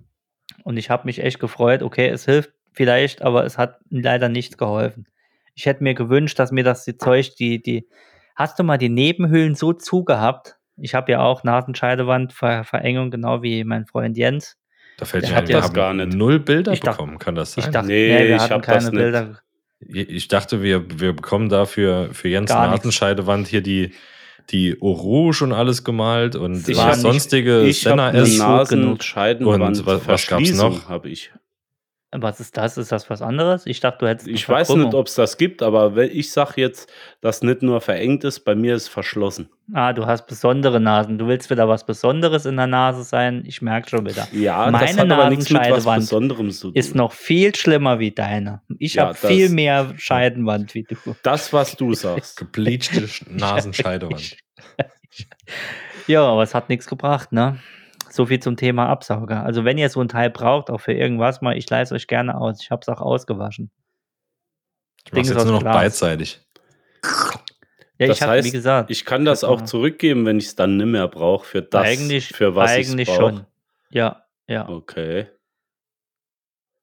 Und 0.64 0.76
ich 0.76 0.90
habe 0.90 1.04
mich 1.06 1.22
echt 1.22 1.40
gefreut. 1.40 1.82
Okay, 1.82 2.08
es 2.08 2.24
hilft 2.26 2.50
vielleicht, 2.72 3.22
aber 3.22 3.44
es 3.44 3.58
hat 3.58 3.78
leider 3.90 4.28
nichts 4.28 4.56
geholfen. 4.58 5.06
Ich 5.54 5.66
hätte 5.66 5.82
mir 5.82 5.94
gewünscht, 5.94 6.38
dass 6.38 6.52
mir 6.52 6.62
das 6.64 6.84
die 6.84 6.96
Zeug, 6.96 7.34
die, 7.36 7.60
die, 7.62 7.88
hast 8.36 8.58
du 8.58 8.62
mal 8.62 8.78
die 8.78 8.88
Nebenhöhlen 8.88 9.54
so 9.56 9.72
zugehabt? 9.72 10.56
Ich 10.76 10.94
habe 10.94 11.10
ja 11.10 11.20
auch 11.20 11.42
Nasenscheidewandverengung, 11.42 13.10
genau 13.10 13.42
wie 13.42 13.64
mein 13.64 13.86
Freund 13.86 14.16
Jens. 14.16 14.56
Da 14.96 15.04
fällt 15.04 15.24
Ich 15.24 15.30
mir 15.30 15.38
ein, 15.38 15.48
wir 15.48 15.62
haben 15.62 15.72
gar 15.72 15.94
nicht. 15.94 16.14
null 16.14 16.38
Bilder 16.40 16.72
Ich 16.72 16.80
dachte- 16.80 16.98
bekommen, 16.98 17.18
kann 17.18 17.34
das 17.34 17.56
Ich 17.56 17.64
sein? 17.64 17.72
dachte, 17.72 17.88
Nee, 17.88 18.12
nee, 18.12 18.28
wir 18.28 18.36
ich 18.36 18.42
hatten 18.42 18.54
hab 18.54 18.62
das 18.66 18.90
keine 18.90 19.10
nicht. 19.12 19.40
Ich 19.86 20.28
dachte, 20.28 20.62
wir, 20.62 20.84
wir 21.00 21.12
bekommen 21.12 21.48
da 21.48 21.64
für, 21.64 22.12
Jens 22.28 22.50
Gar. 22.50 22.70
Nasenscheidewand 22.70 23.46
hier 23.46 23.60
die, 23.60 23.92
die 24.50 24.72
Rouge 24.72 25.44
und 25.44 25.52
alles 25.52 25.84
gemalt 25.84 26.34
und 26.36 26.68
Ich 26.68 26.76
nicht- 26.92 27.00
sonstige 27.02 27.62
Ich 27.66 27.86
habe 27.86 27.92
Senna 27.92 28.08
eine 28.08 28.18
S. 28.18 28.38
Nas- 28.38 28.70
Nasenscheidenwand 28.70 29.62
Und 29.78 29.86
was- 29.86 30.06
was 30.06 30.26
gab's 30.26 30.52
noch? 30.54 30.88
habe 30.88 31.08
ich. 31.10 31.30
Was 32.10 32.40
ist 32.40 32.56
das? 32.56 32.78
Ist 32.78 32.90
das 32.90 33.10
was 33.10 33.20
anderes? 33.20 33.66
Ich 33.66 33.80
dachte, 33.80 33.98
du 33.98 34.08
hättest. 34.08 34.28
Ich 34.28 34.48
weiß 34.48 34.70
nicht, 34.70 34.94
ob 34.94 35.08
es 35.08 35.14
das 35.14 35.36
gibt, 35.36 35.62
aber 35.62 35.94
wenn- 35.94 36.10
ich 36.10 36.30
sage 36.30 36.54
jetzt, 36.56 36.90
dass 37.20 37.42
nicht 37.42 37.60
nur 37.62 37.82
verengt 37.82 38.24
ist, 38.24 38.40
bei 38.40 38.54
mir 38.54 38.76
ist 38.76 38.84
es 38.84 38.88
verschlossen. 38.88 39.50
Ah, 39.74 39.92
du 39.92 40.06
hast 40.06 40.26
besondere 40.26 40.80
Nasen. 40.80 41.18
Du 41.18 41.26
willst 41.26 41.50
wieder 41.50 41.68
was 41.68 41.84
Besonderes 41.84 42.46
in 42.46 42.56
der 42.56 42.66
Nase 42.66 43.02
sein. 43.04 43.42
Ich 43.46 43.60
merke 43.60 43.90
schon 43.90 44.06
wieder. 44.06 44.26
Ja, 44.32 44.70
Meine 44.70 44.86
das 44.86 44.96
hat 44.98 45.10
aber 45.10 45.28
nichts 45.28 45.50
mit 45.50 45.60
was 45.60 45.68
Nasenscheidewand 45.68 46.00
Besonderem 46.00 46.50
zu 46.50 46.66
tun. 46.68 46.74
Ist 46.76 46.94
noch 46.94 47.12
viel 47.12 47.54
schlimmer 47.54 47.98
wie 47.98 48.10
deine. 48.10 48.62
Ich 48.78 48.94
Ja, 48.94 49.08
habe 49.08 49.14
viel 49.14 49.50
mehr 49.50 49.92
Scheidenwand 49.98 50.74
wie 50.74 50.84
du. 50.84 50.96
das, 51.22 51.52
was 51.52 51.76
du 51.76 51.92
sagst. 51.94 52.38
Gebleachte 52.38 53.06
Nasenscheidewand. 53.30 54.34
Ja, 56.06 56.22
aber 56.26 56.42
es 56.42 56.54
hat 56.54 56.70
nichts 56.70 56.86
gebracht, 56.86 57.32
ne? 57.32 57.58
So 58.10 58.26
viel 58.26 58.40
zum 58.40 58.56
Thema 58.56 58.88
Absauger. 58.88 59.44
Also 59.44 59.64
wenn 59.64 59.78
ihr 59.78 59.88
so 59.90 60.00
ein 60.00 60.08
Teil 60.08 60.30
braucht, 60.30 60.70
auch 60.70 60.80
für 60.80 60.92
irgendwas 60.92 61.40
mal, 61.40 61.56
ich 61.56 61.68
leise 61.68 61.94
euch 61.94 62.06
gerne 62.06 62.40
aus. 62.40 62.60
Ich 62.62 62.70
habe 62.70 62.80
es 62.82 62.88
auch 62.88 63.00
ausgewaschen. 63.00 63.70
Ich 65.06 65.12
ist 65.12 65.30
jetzt 65.30 65.44
nur 65.44 65.54
noch 65.54 65.60
Glas. 65.60 65.74
beidseitig. 65.76 66.40
Ja, 67.98 68.06
Das 68.06 68.18
ich 68.18 68.22
wie 68.22 68.26
heißt, 68.28 68.52
gesagt, 68.52 68.90
Ich 68.90 69.04
kann 69.04 69.24
das 69.24 69.44
auch 69.44 69.62
zurückgeben, 69.62 70.24
wenn 70.26 70.38
ich 70.38 70.46
es 70.46 70.56
dann 70.56 70.76
nicht 70.76 70.86
mehr 70.86 71.08
brauche, 71.08 71.46
für 71.46 71.62
das, 71.62 71.84
eigentlich, 71.84 72.28
für 72.28 72.54
was 72.54 72.76
ich 72.76 72.88
eigentlich 72.88 73.08
schon. 73.08 73.46
Ja, 73.90 74.24
ja. 74.46 74.68
Okay. 74.68 75.26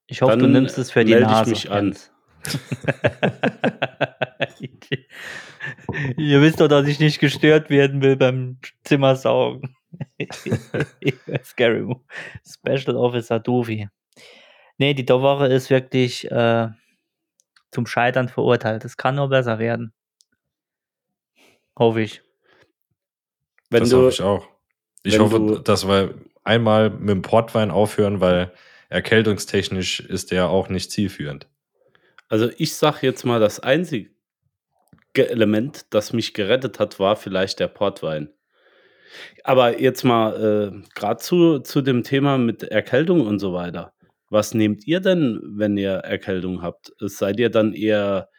Ich 0.08 0.22
hoffe, 0.22 0.34
du 0.38 0.44
Dann 0.44 0.52
nimmst 0.52 0.78
es 0.78 0.92
für 0.92 1.06
die 1.06 1.14
melde 1.14 1.26
ich 1.28 1.32
Nase. 1.32 1.50
mich 1.50 1.72
an. 1.72 1.96
Ihr 6.18 6.42
wisst 6.42 6.60
doch, 6.60 6.68
dass 6.68 6.88
ich 6.88 7.00
nicht 7.00 7.20
gestört 7.20 7.70
werden 7.70 8.02
will 8.02 8.16
beim 8.16 8.58
Zimmersaugen. 8.84 9.76
Scary 11.44 11.96
Special 12.46 12.96
Officer 12.96 13.40
Dovi. 13.40 13.88
Nee, 14.78 14.94
die 14.94 15.08
Woche 15.08 15.48
ist 15.48 15.70
wirklich 15.70 16.30
äh, 16.32 16.68
zum 17.72 17.86
Scheitern 17.88 18.30
verurteilt. 18.30 18.86
Es 18.86 18.98
kann 18.98 19.16
nur 19.16 19.30
besser 19.30 19.60
werden. 19.60 19.94
Hoffe 21.78 22.02
ich. 22.02 22.22
Wenn 23.70 23.82
das 23.82 23.90
du, 23.90 23.98
hoffe 23.98 24.10
ich 24.10 24.22
auch. 24.22 24.48
Ich 25.04 25.20
hoffe, 25.20 25.40
du- 25.40 25.60
dass 25.60 25.88
wir 25.88 26.16
einmal 26.44 26.90
mit 26.90 27.10
dem 27.10 27.22
Portwein 27.22 27.72
aufhören, 27.72 28.22
weil 28.22 28.54
erkältungstechnisch 28.90 30.00
ist 30.00 30.32
der 30.32 30.50
auch 30.50 30.70
nicht 30.70 30.92
zielführend. 30.92 31.48
Also 32.30 32.50
ich 32.58 32.76
sag 32.76 33.02
jetzt 33.04 33.24
mal, 33.26 33.40
das 33.40 33.60
einzige 33.60 34.10
Element, 35.16 35.86
das 35.94 36.14
mich 36.14 36.34
gerettet 36.34 36.80
hat, 36.80 37.00
war 37.00 37.16
vielleicht 37.16 37.60
der 37.60 37.68
Portwein. 37.68 38.30
Aber 39.44 39.80
jetzt 39.80 40.04
mal 40.04 40.74
äh, 40.74 40.90
gerade 40.96 41.22
zu, 41.22 41.60
zu 41.60 41.82
dem 41.82 42.04
Thema 42.04 42.38
mit 42.38 42.64
Erkältung 42.64 43.26
und 43.26 43.40
so 43.40 43.54
weiter. 43.54 43.94
Was 44.30 44.54
nehmt 44.54 44.86
ihr 44.88 45.00
denn, 45.02 45.40
wenn 45.44 45.78
ihr 45.78 45.92
Erkältung 45.94 46.62
habt? 46.62 46.92
Seid 47.00 47.40
ihr 47.40 47.50
dann 47.50 47.74
eher 47.74 48.30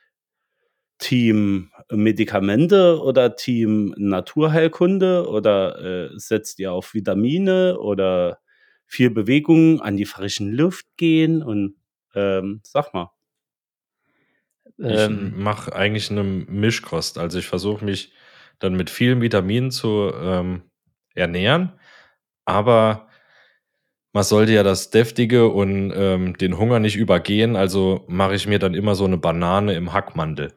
Team 0.98 1.70
Medikamente 1.90 3.00
oder 3.02 3.36
Team 3.36 3.94
Naturheilkunde 3.98 5.28
oder 5.28 5.78
äh, 6.12 6.18
setzt 6.18 6.58
ihr 6.58 6.72
auf 6.72 6.94
Vitamine 6.94 7.78
oder 7.78 8.38
viel 8.86 9.10
Bewegung, 9.10 9.80
an 9.80 9.96
die 9.96 10.06
frischen 10.06 10.52
Luft 10.52 10.86
gehen 10.96 11.42
und 11.42 11.76
ähm, 12.14 12.60
sag 12.64 12.94
mal. 12.94 13.10
Ich 14.78 14.86
Ähm, 14.88 15.42
mache 15.42 15.74
eigentlich 15.74 16.10
eine 16.10 16.22
Mischkost. 16.22 17.18
Also 17.18 17.38
ich 17.38 17.46
versuche 17.46 17.84
mich 17.84 18.12
dann 18.58 18.74
mit 18.74 18.90
vielen 18.90 19.20
Vitaminen 19.20 19.70
zu 19.70 20.10
ähm, 20.14 20.62
ernähren, 21.14 21.72
aber 22.44 23.08
man 24.12 24.22
sollte 24.24 24.52
ja 24.52 24.62
das 24.62 24.90
Deftige 24.90 25.48
und 25.48 25.92
ähm, 25.94 26.38
den 26.38 26.56
Hunger 26.58 26.78
nicht 26.80 26.96
übergehen, 26.96 27.54
also 27.56 28.04
mache 28.08 28.34
ich 28.34 28.46
mir 28.46 28.58
dann 28.58 28.72
immer 28.74 28.94
so 28.94 29.04
eine 29.04 29.18
Banane 29.18 29.74
im 29.74 29.92
Hackmandel. 29.92 30.54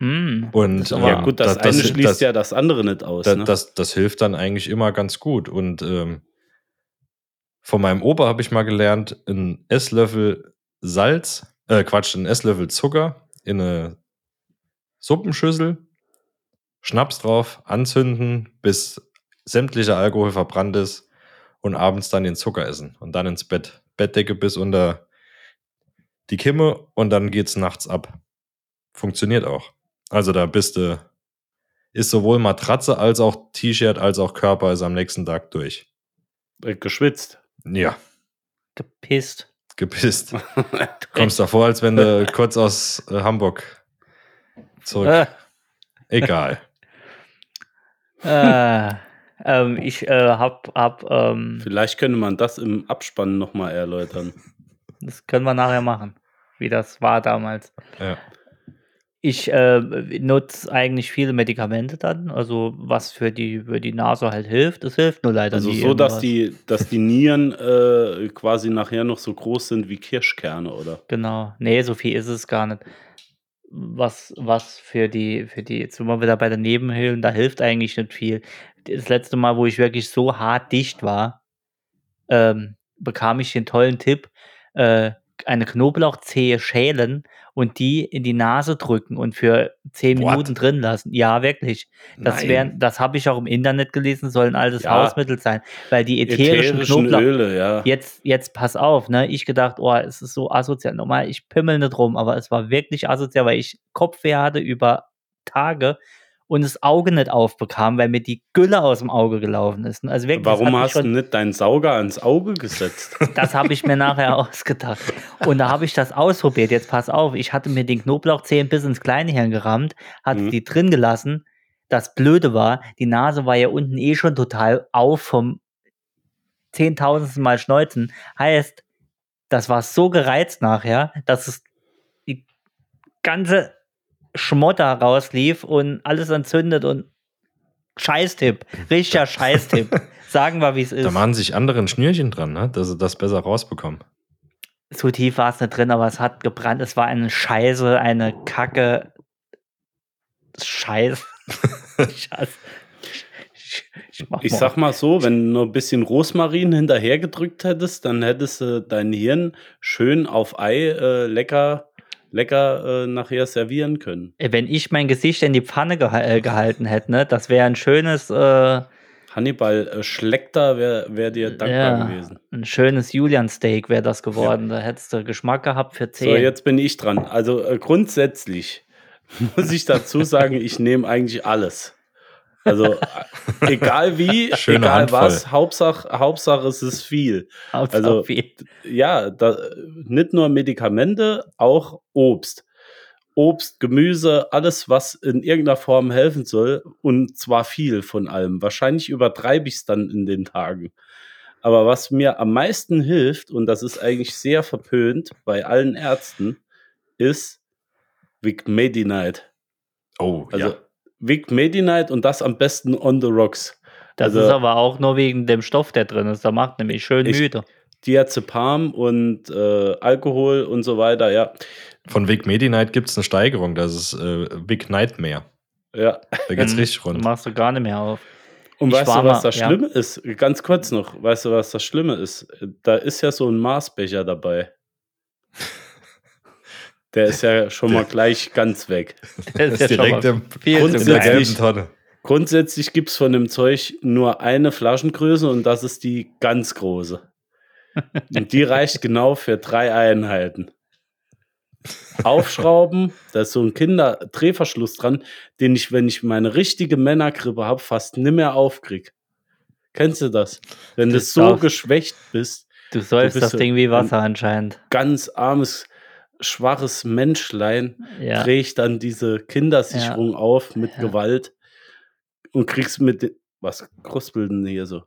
mm, 0.00 0.48
Und 0.52 0.92
aber- 0.92 1.08
Ja, 1.08 1.20
gut, 1.22 1.38
das, 1.38 1.58
das- 1.58 1.66
eine 1.74 1.82
das- 1.82 1.88
schließt 1.90 2.08
das- 2.08 2.20
ja 2.20 2.32
das 2.32 2.52
andere 2.52 2.84
nicht 2.84 3.04
aus. 3.04 3.26
Ne? 3.26 3.44
das, 3.44 3.74
das 3.74 3.92
hilft 3.94 4.20
dann 4.22 4.34
eigentlich 4.34 4.68
immer 4.68 4.90
ganz 4.92 5.20
gut. 5.20 5.48
Und 5.48 5.82
ähm, 5.82 6.22
von 7.62 7.80
meinem 7.80 8.02
Opa 8.02 8.26
habe 8.26 8.40
ich 8.42 8.50
mal 8.50 8.62
gelernt, 8.64 9.16
einen 9.26 9.64
Esslöffel 9.68 10.54
Salz, 10.80 11.46
äh, 11.68 11.84
Quatsch, 11.84 12.16
einen 12.16 12.26
Esslöffel 12.26 12.68
Zucker 12.68 13.28
in 13.44 13.60
eine 13.60 13.98
Suppenschüssel, 14.98 15.78
Schnaps 16.80 17.18
drauf, 17.18 17.62
anzünden, 17.64 18.50
bis 18.62 19.00
sämtlicher 19.44 19.96
Alkohol 19.96 20.32
verbrannt 20.32 20.76
ist 20.76 21.08
und 21.60 21.74
abends 21.74 22.08
dann 22.08 22.24
den 22.24 22.36
Zucker 22.36 22.66
essen 22.66 22.96
und 23.00 23.12
dann 23.12 23.26
ins 23.26 23.44
Bett. 23.44 23.82
Bettdecke 23.96 24.34
bis 24.34 24.56
unter 24.56 25.06
die 26.30 26.38
Kimme 26.38 26.86
und 26.94 27.10
dann 27.10 27.30
geht's 27.30 27.56
nachts 27.56 27.86
ab. 27.86 28.18
Funktioniert 28.94 29.44
auch. 29.44 29.74
Also 30.08 30.32
da 30.32 30.46
bist 30.46 30.76
du, 30.76 30.98
ist 31.92 32.10
sowohl 32.10 32.38
Matratze 32.38 32.96
als 32.96 33.20
auch 33.20 33.50
T-Shirt 33.52 33.98
als 33.98 34.18
auch 34.18 34.32
Körper 34.32 34.72
ist 34.72 34.80
am 34.82 34.94
nächsten 34.94 35.26
Tag 35.26 35.50
durch. 35.50 35.92
Geschwitzt. 36.60 37.38
Ja, 37.64 37.96
gepisst. 38.74 39.52
gepisst. 39.76 40.34
Kommst 41.12 41.38
davor, 41.38 41.66
als 41.66 41.82
wenn 41.82 41.96
du 41.96 42.26
kurz 42.32 42.56
aus 42.56 43.02
äh, 43.10 43.20
Hamburg 43.20 43.84
zurück. 44.84 45.28
Egal. 46.08 46.60
Äh, 48.24 48.94
ähm, 49.44 49.78
ich 49.78 50.08
äh, 50.08 50.28
hab, 50.28 50.72
hab 50.74 51.04
ähm, 51.10 51.60
Vielleicht 51.62 51.98
könnte 51.98 52.18
man 52.18 52.36
das 52.36 52.58
im 52.58 52.88
Abspann 52.88 53.38
nochmal 53.38 53.72
erläutern. 53.72 54.32
das 55.00 55.26
können 55.26 55.44
wir 55.44 55.54
nachher 55.54 55.80
machen, 55.80 56.14
wie 56.58 56.68
das 56.68 57.00
war 57.00 57.20
damals. 57.20 57.72
Ja. 57.98 58.18
Ich 59.22 59.52
äh, 59.52 59.80
nutze 59.80 60.72
eigentlich 60.72 61.12
viele 61.12 61.34
Medikamente 61.34 61.98
dann, 61.98 62.30
also 62.30 62.72
was 62.78 63.12
für 63.12 63.30
die, 63.30 63.60
für 63.60 63.78
die 63.78 63.92
Nase 63.92 64.30
halt 64.30 64.46
hilft. 64.46 64.82
Es 64.82 64.96
hilft 64.96 65.24
nur 65.24 65.34
leider 65.34 65.56
Also 65.56 65.68
nie 65.68 65.80
so, 65.82 65.92
dass 65.92 66.20
die, 66.20 66.56
dass 66.66 66.88
die 66.88 66.96
Nieren 66.96 67.52
äh, 67.52 68.28
quasi 68.28 68.70
nachher 68.70 69.04
noch 69.04 69.18
so 69.18 69.34
groß 69.34 69.68
sind 69.68 69.90
wie 69.90 69.98
Kirschkerne, 69.98 70.72
oder? 70.72 71.00
Genau. 71.08 71.54
Nee, 71.58 71.82
so 71.82 71.92
viel 71.92 72.16
ist 72.16 72.28
es 72.28 72.46
gar 72.46 72.66
nicht. 72.66 72.80
Was, 73.72 74.34
was 74.36 74.78
für 74.80 75.08
die, 75.08 75.46
für 75.46 75.62
die, 75.62 75.78
jetzt 75.78 75.96
sind 75.96 76.06
wir 76.06 76.20
wieder 76.20 76.36
bei 76.36 76.48
den 76.48 76.60
Nebenhöhlen, 76.62 77.22
da 77.22 77.30
hilft 77.30 77.62
eigentlich 77.62 77.96
nicht 77.96 78.12
viel. 78.12 78.42
Das 78.84 79.08
letzte 79.08 79.36
Mal, 79.36 79.56
wo 79.56 79.64
ich 79.66 79.78
wirklich 79.78 80.10
so 80.10 80.38
hart 80.38 80.72
dicht 80.72 81.04
war, 81.04 81.44
ähm, 82.28 82.76
bekam 82.96 83.40
ich 83.40 83.52
den 83.52 83.66
tollen 83.66 83.98
Tipp, 83.98 84.30
äh, 84.74 85.12
eine 85.46 85.64
Knoblauchzehe 85.64 86.58
schälen 86.58 87.24
und 87.54 87.78
die 87.78 88.04
in 88.04 88.22
die 88.22 88.32
Nase 88.32 88.76
drücken 88.76 89.16
und 89.16 89.34
für 89.34 89.74
zehn 89.92 90.18
What? 90.20 90.30
Minuten 90.30 90.54
drin 90.54 90.80
lassen. 90.80 91.12
Ja, 91.12 91.42
wirklich. 91.42 91.88
Das 92.18 92.46
wären, 92.46 92.78
das 92.78 93.00
habe 93.00 93.16
ich 93.18 93.28
auch 93.28 93.38
im 93.38 93.46
Internet 93.46 93.92
gelesen, 93.92 94.30
soll 94.30 94.46
ein 94.46 94.54
altes 94.54 94.84
Ja. 94.84 95.02
Hausmittel 95.02 95.38
sein, 95.38 95.60
weil 95.90 96.04
die 96.04 96.22
ätherischen, 96.22 96.80
Ätherischen 96.80 97.08
Knoblauch, 97.08 97.50
ja. 97.50 97.82
Jetzt, 97.84 98.20
jetzt 98.24 98.54
pass 98.54 98.76
auf, 98.76 99.08
ne? 99.08 99.26
Ich 99.26 99.44
gedacht, 99.44 99.76
oh, 99.78 99.94
es 99.94 100.22
ist 100.22 100.34
so 100.34 100.50
asozial. 100.50 100.94
Normal, 100.94 101.28
ich 101.28 101.48
pimmel 101.48 101.78
nicht 101.78 101.96
rum, 101.98 102.16
aber 102.16 102.36
es 102.36 102.50
war 102.50 102.70
wirklich 102.70 103.08
asozial, 103.08 103.46
weil 103.46 103.58
ich 103.58 103.78
Kopfweh 103.92 104.36
hatte 104.36 104.58
über 104.58 105.06
Tage 105.44 105.98
und 106.50 106.62
das 106.62 106.82
Auge 106.82 107.12
nicht 107.12 107.30
aufbekam, 107.30 107.96
weil 107.96 108.08
mir 108.08 108.20
die 108.20 108.42
Gülle 108.54 108.82
aus 108.82 108.98
dem 108.98 109.08
Auge 109.08 109.38
gelaufen 109.38 109.84
ist. 109.84 110.04
Also 110.04 110.26
wirklich, 110.26 110.44
Warum 110.44 110.76
hast 110.76 110.96
du 110.96 111.02
nicht 111.04 111.32
deinen 111.32 111.52
Sauger 111.52 111.92
ans 111.92 112.18
Auge 112.18 112.54
gesetzt? 112.54 113.16
das 113.36 113.54
habe 113.54 113.72
ich 113.72 113.86
mir 113.86 113.94
nachher 113.94 114.36
ausgedacht. 114.36 114.98
Und 115.46 115.58
da 115.58 115.68
habe 115.68 115.84
ich 115.84 115.94
das 115.94 116.10
ausprobiert. 116.10 116.72
Jetzt 116.72 116.90
pass 116.90 117.08
auf, 117.08 117.36
ich 117.36 117.52
hatte 117.52 117.68
mir 117.68 117.84
den 117.84 118.02
Knoblauchzehen 118.02 118.68
bis 118.68 118.82
ins 118.82 119.00
kleine 119.00 119.30
Hirn 119.30 119.52
gerammt, 119.52 119.94
hatte 120.24 120.40
Mhm. 120.40 120.50
die 120.50 120.64
drin 120.64 120.90
gelassen. 120.90 121.44
Das 121.88 122.16
Blöde 122.16 122.52
war, 122.52 122.82
die 122.98 123.06
Nase 123.06 123.46
war 123.46 123.54
ja 123.54 123.68
unten 123.68 123.96
eh 123.96 124.16
schon 124.16 124.34
total 124.34 124.88
auf 124.90 125.22
vom 125.22 125.60
zehntausendsten 126.72 127.44
Mal 127.44 127.58
Schneuzen. 127.58 128.12
Heißt, 128.40 128.82
das 129.50 129.68
war 129.68 129.82
so 129.82 130.10
gereizt 130.10 130.62
nachher, 130.62 131.12
dass 131.26 131.46
es 131.46 131.62
die 132.26 132.44
ganze 133.22 133.72
Schmotter 134.34 134.92
rauslief 134.92 135.64
und 135.64 136.00
alles 136.04 136.30
entzündet 136.30 136.84
und 136.84 137.04
Scheißtipp. 137.96 138.64
Richtiger 138.90 139.26
Scheißtipp. 139.26 140.00
Sagen 140.28 140.60
wir, 140.60 140.76
wie 140.76 140.82
es 140.82 140.92
ist. 140.92 141.04
Da 141.04 141.10
machen 141.10 141.34
sich 141.34 141.54
andere 141.54 141.78
ein 141.80 141.88
Schnürchen 141.88 142.30
dran, 142.30 142.52
ne? 142.52 142.68
dass 142.72 142.88
sie 142.88 142.96
das 142.96 143.16
besser 143.16 143.40
rausbekommen. 143.40 143.98
so 144.90 145.10
tief 145.10 145.38
war 145.38 145.50
es 145.50 145.60
nicht 145.60 145.76
drin, 145.76 145.90
aber 145.90 146.06
es 146.06 146.20
hat 146.20 146.42
gebrannt. 146.44 146.80
Es 146.80 146.96
war 146.96 147.06
eine 147.06 147.28
Scheiße, 147.30 147.98
eine 148.00 148.32
Kacke. 148.44 149.12
Scheiß. 150.62 151.26
ich, 152.10 152.30
hasse- 152.30 152.48
ich, 153.54 153.90
ich, 154.12 154.30
mach 154.30 154.42
Ich 154.42 154.52
mal- 154.52 154.58
sag 154.58 154.76
mal 154.76 154.92
so, 154.92 155.22
wenn 155.22 155.46
du 155.48 155.52
noch 155.52 155.62
ein 155.62 155.72
bisschen 155.72 156.02
Rosmarin 156.02 156.72
hinterhergedrückt 156.72 157.64
hättest, 157.64 158.04
dann 158.04 158.22
hättest 158.22 158.60
du 158.60 158.80
dein 158.82 159.12
Hirn 159.12 159.56
schön 159.80 160.26
auf 160.26 160.58
Ei 160.58 160.88
äh, 160.88 161.26
lecker 161.26 161.89
lecker 162.32 163.04
äh, 163.04 163.06
nachher 163.06 163.46
servieren 163.46 163.98
können. 163.98 164.34
Wenn 164.38 164.66
ich 164.66 164.90
mein 164.90 165.08
Gesicht 165.08 165.42
in 165.42 165.52
die 165.52 165.60
Pfanne 165.62 165.96
geha 165.96 166.20
äh, 166.20 166.40
gehalten 166.40 166.86
hätte, 166.86 167.10
ne, 167.10 167.26
das 167.26 167.48
wäre 167.48 167.66
ein 167.66 167.76
schönes, 167.76 168.30
äh, 168.30 168.80
Hannibal 169.30 169.88
äh, 169.88 170.02
Schleckter 170.02 170.76
wäre 170.76 171.06
wär 171.08 171.30
dir 171.30 171.50
dankbar 171.50 171.68
ja, 171.70 172.04
gewesen. 172.04 172.38
ein 172.50 172.64
schönes 172.64 173.12
Julian-Steak 173.12 173.88
wäre 173.88 174.02
das 174.02 174.22
geworden. 174.22 174.68
Da 174.68 174.78
hättest 174.78 175.12
du 175.12 175.24
Geschmack 175.24 175.62
gehabt 175.62 175.94
für 175.94 176.06
So, 176.06 176.24
10. 176.24 176.42
jetzt 176.42 176.64
bin 176.64 176.78
ich 176.78 176.96
dran. 176.96 177.18
Also 177.18 177.64
äh, 177.64 177.78
grundsätzlich 177.78 178.84
muss 179.56 179.70
ich 179.70 179.84
dazu 179.84 180.24
sagen, 180.24 180.54
ich 180.54 180.78
nehme 180.78 181.06
eigentlich 181.06 181.46
alles. 181.46 181.94
Also 182.64 182.96
egal 183.62 184.18
wie, 184.18 184.54
Schöne 184.56 184.78
egal 184.86 185.00
Handvoll. 185.00 185.20
was, 185.22 185.50
Hauptsache, 185.50 186.08
Hauptsache 186.18 186.68
es 186.68 186.82
ist 186.82 187.02
viel. 187.02 187.48
Hauptsache 187.72 188.02
also- 188.04 188.22
viel. 188.22 188.52
Ja, 188.84 189.30
da, 189.30 189.56
nicht 190.04 190.32
nur 190.32 190.48
Medikamente, 190.48 191.44
auch 191.56 192.00
Obst. 192.12 192.64
Obst, 193.34 193.80
Gemüse, 193.80 194.52
alles, 194.52 194.88
was 194.88 195.14
in 195.14 195.42
irgendeiner 195.42 195.76
Form 195.76 196.10
helfen 196.10 196.44
soll. 196.44 196.82
Und 197.00 197.38
zwar 197.38 197.64
viel 197.64 198.02
von 198.02 198.28
allem. 198.28 198.60
Wahrscheinlich 198.60 199.08
übertreibe 199.08 199.68
ich 199.68 199.76
es 199.76 199.84
dann 199.84 200.10
in 200.10 200.26
den 200.26 200.44
Tagen. 200.44 200.92
Aber 201.62 201.86
was 201.86 202.10
mir 202.10 202.40
am 202.40 202.52
meisten 202.52 203.00
hilft, 203.00 203.50
und 203.50 203.66
das 203.66 203.82
ist 203.82 203.98
eigentlich 204.02 204.34
sehr 204.34 204.62
verpönt 204.62 205.30
bei 205.44 205.64
allen 205.64 205.94
Ärzten, 205.94 206.58
ist 207.18 207.60
Vic 208.42 208.66
Medi-Night. 208.66 209.50
Oh, 210.18 210.48
Also 210.52 210.68
ja. 210.68 210.74
Vic 211.20 211.50
Medi-Night 211.50 212.10
und 212.10 212.24
das 212.24 212.42
am 212.42 212.56
besten 212.58 212.96
on 212.96 213.20
the 213.20 213.28
rocks. 213.28 213.80
Das 214.16 214.28
also- 214.28 214.40
ist 214.40 214.48
aber 214.50 214.76
auch 214.76 214.98
nur 214.98 215.16
wegen 215.16 215.46
dem 215.46 215.62
Stoff, 215.62 215.92
der 215.92 216.04
drin 216.04 216.26
ist. 216.26 216.44
Der 216.44 216.52
macht 216.52 216.78
nämlich 216.78 217.04
schön 217.04 217.26
Ich- 217.26 217.38
müde. 217.38 217.62
Diazepam 218.06 218.92
und 218.94 219.50
äh, 219.50 219.94
Alkohol 220.00 220.62
und 220.62 220.82
so 220.84 220.96
weiter, 220.96 221.30
ja. 221.30 221.52
Von 222.08 222.28
Vic 222.28 222.46
Medi-Night 222.46 222.94
gibt 222.94 223.10
es 223.10 223.16
eine 223.18 223.24
Steigerung. 223.24 223.74
Das 223.74 223.94
ist 223.94 224.14
äh, 224.14 224.46
Vic 224.66 224.88
Nightmare. 224.88 225.44
Ja. 225.94 226.18
Da 226.48 226.54
geht's 226.54 226.72
Mhm. 226.72 226.78
richtig 226.78 227.04
rund. 227.04 227.22
machst 227.22 227.44
du 227.44 227.52
gar 227.52 227.72
nicht 227.72 227.82
mehr 227.82 227.98
auf. 227.98 228.20
Und 228.78 228.88
Ich 228.88 228.94
weißt 228.94 229.08
du, 229.08 229.12
was 229.16 229.24
mal- 229.24 229.42
das 229.42 229.56
ja. 229.58 229.66
Schlimme 229.66 229.86
ist? 229.88 230.22
Ganz 230.38 230.62
kurz 230.62 230.90
noch, 230.92 231.22
weißt 231.22 231.44
du, 231.44 231.50
was 231.50 231.72
das 231.72 231.82
Schlimme 231.84 232.14
ist? 232.14 232.46
Da 232.82 232.96
ist 232.96 233.20
ja 233.20 233.30
so 233.30 233.50
ein 233.50 233.58
Maßbecher 233.58 234.24
dabei. 234.24 234.70
Der 237.14 237.26
ist 237.26 237.42
ja 237.42 237.70
schon 237.70 237.92
mal 237.92 238.04
gleich 238.04 238.52
ganz 238.52 238.88
weg. 238.88 239.16
Das 239.54 239.70
Das 239.72 239.80
ist 239.82 239.90
direkt 239.90 240.24
im, 240.24 240.42
der 240.64 240.78
Grundsätzlich- 240.80 241.22
gelben 241.22 241.54
Tonne. 241.56 241.86
Grundsätzlich 242.22 242.92
gibt 242.92 243.08
es 243.08 243.16
von 243.16 243.32
dem 243.32 243.48
Zeug 243.48 243.94
nur 244.02 244.42
eine 244.42 244.72
Flaschengröße 244.72 245.48
und 245.48 245.62
das 245.64 245.82
ist 245.84 246.04
die 246.04 246.30
ganz 246.40 246.74
große. 246.74 247.22
Und 248.36 248.52
die 248.52 248.62
reicht 248.62 249.00
genau 249.00 249.34
für 249.34 249.56
drei 249.56 249.92
Einheiten. 249.94 250.70
Aufschrauben, 252.24 253.12
da 253.32 253.40
ist 253.40 253.52
so 253.52 253.62
ein 253.62 253.72
Kinderdrehverschluss 253.72 254.96
dran, 254.96 255.24
den 255.60 255.74
ich, 255.74 255.92
wenn 255.92 256.06
ich 256.08 256.22
meine 256.22 256.54
richtige 256.54 256.98
Männergrippe 256.98 257.64
habe, 257.64 257.80
fast 257.80 258.18
nimmer 258.18 258.54
aufkrieg. 258.54 259.14
Kennst 259.94 260.20
du 260.20 260.28
das? 260.28 260.60
Wenn 260.96 261.08
du 261.08 261.14
Das 261.14 261.32
so 261.32 261.40
darf- 261.40 261.60
geschwächt 261.60 262.14
bist, 262.32 262.66
Du 262.92 263.00
sollst 263.00 263.40
das 263.40 263.52
Ding 263.52 263.76
wie 263.76 263.90
Wasser 263.90 264.18
anscheinend. 264.18 264.80
ganz 264.90 265.28
armes, 265.30 265.84
schwaches 266.40 267.04
Menschlein, 267.04 267.96
Ja. 268.20 268.42
drehe 268.42 268.60
ich 268.60 268.74
dann 268.74 268.98
diese 268.98 269.38
Kindersicherung 269.38 270.34
auf 270.34 270.76
mit 270.76 270.92
Ja. 270.96 271.00
Gewalt 271.02 271.54
und 272.52 272.66
kriegst 272.66 273.00
mit 273.00 273.22
den, 273.22 273.30
was 273.60 273.88
kruspeln 274.02 274.66
hier 274.66 274.86
so? 274.86 275.02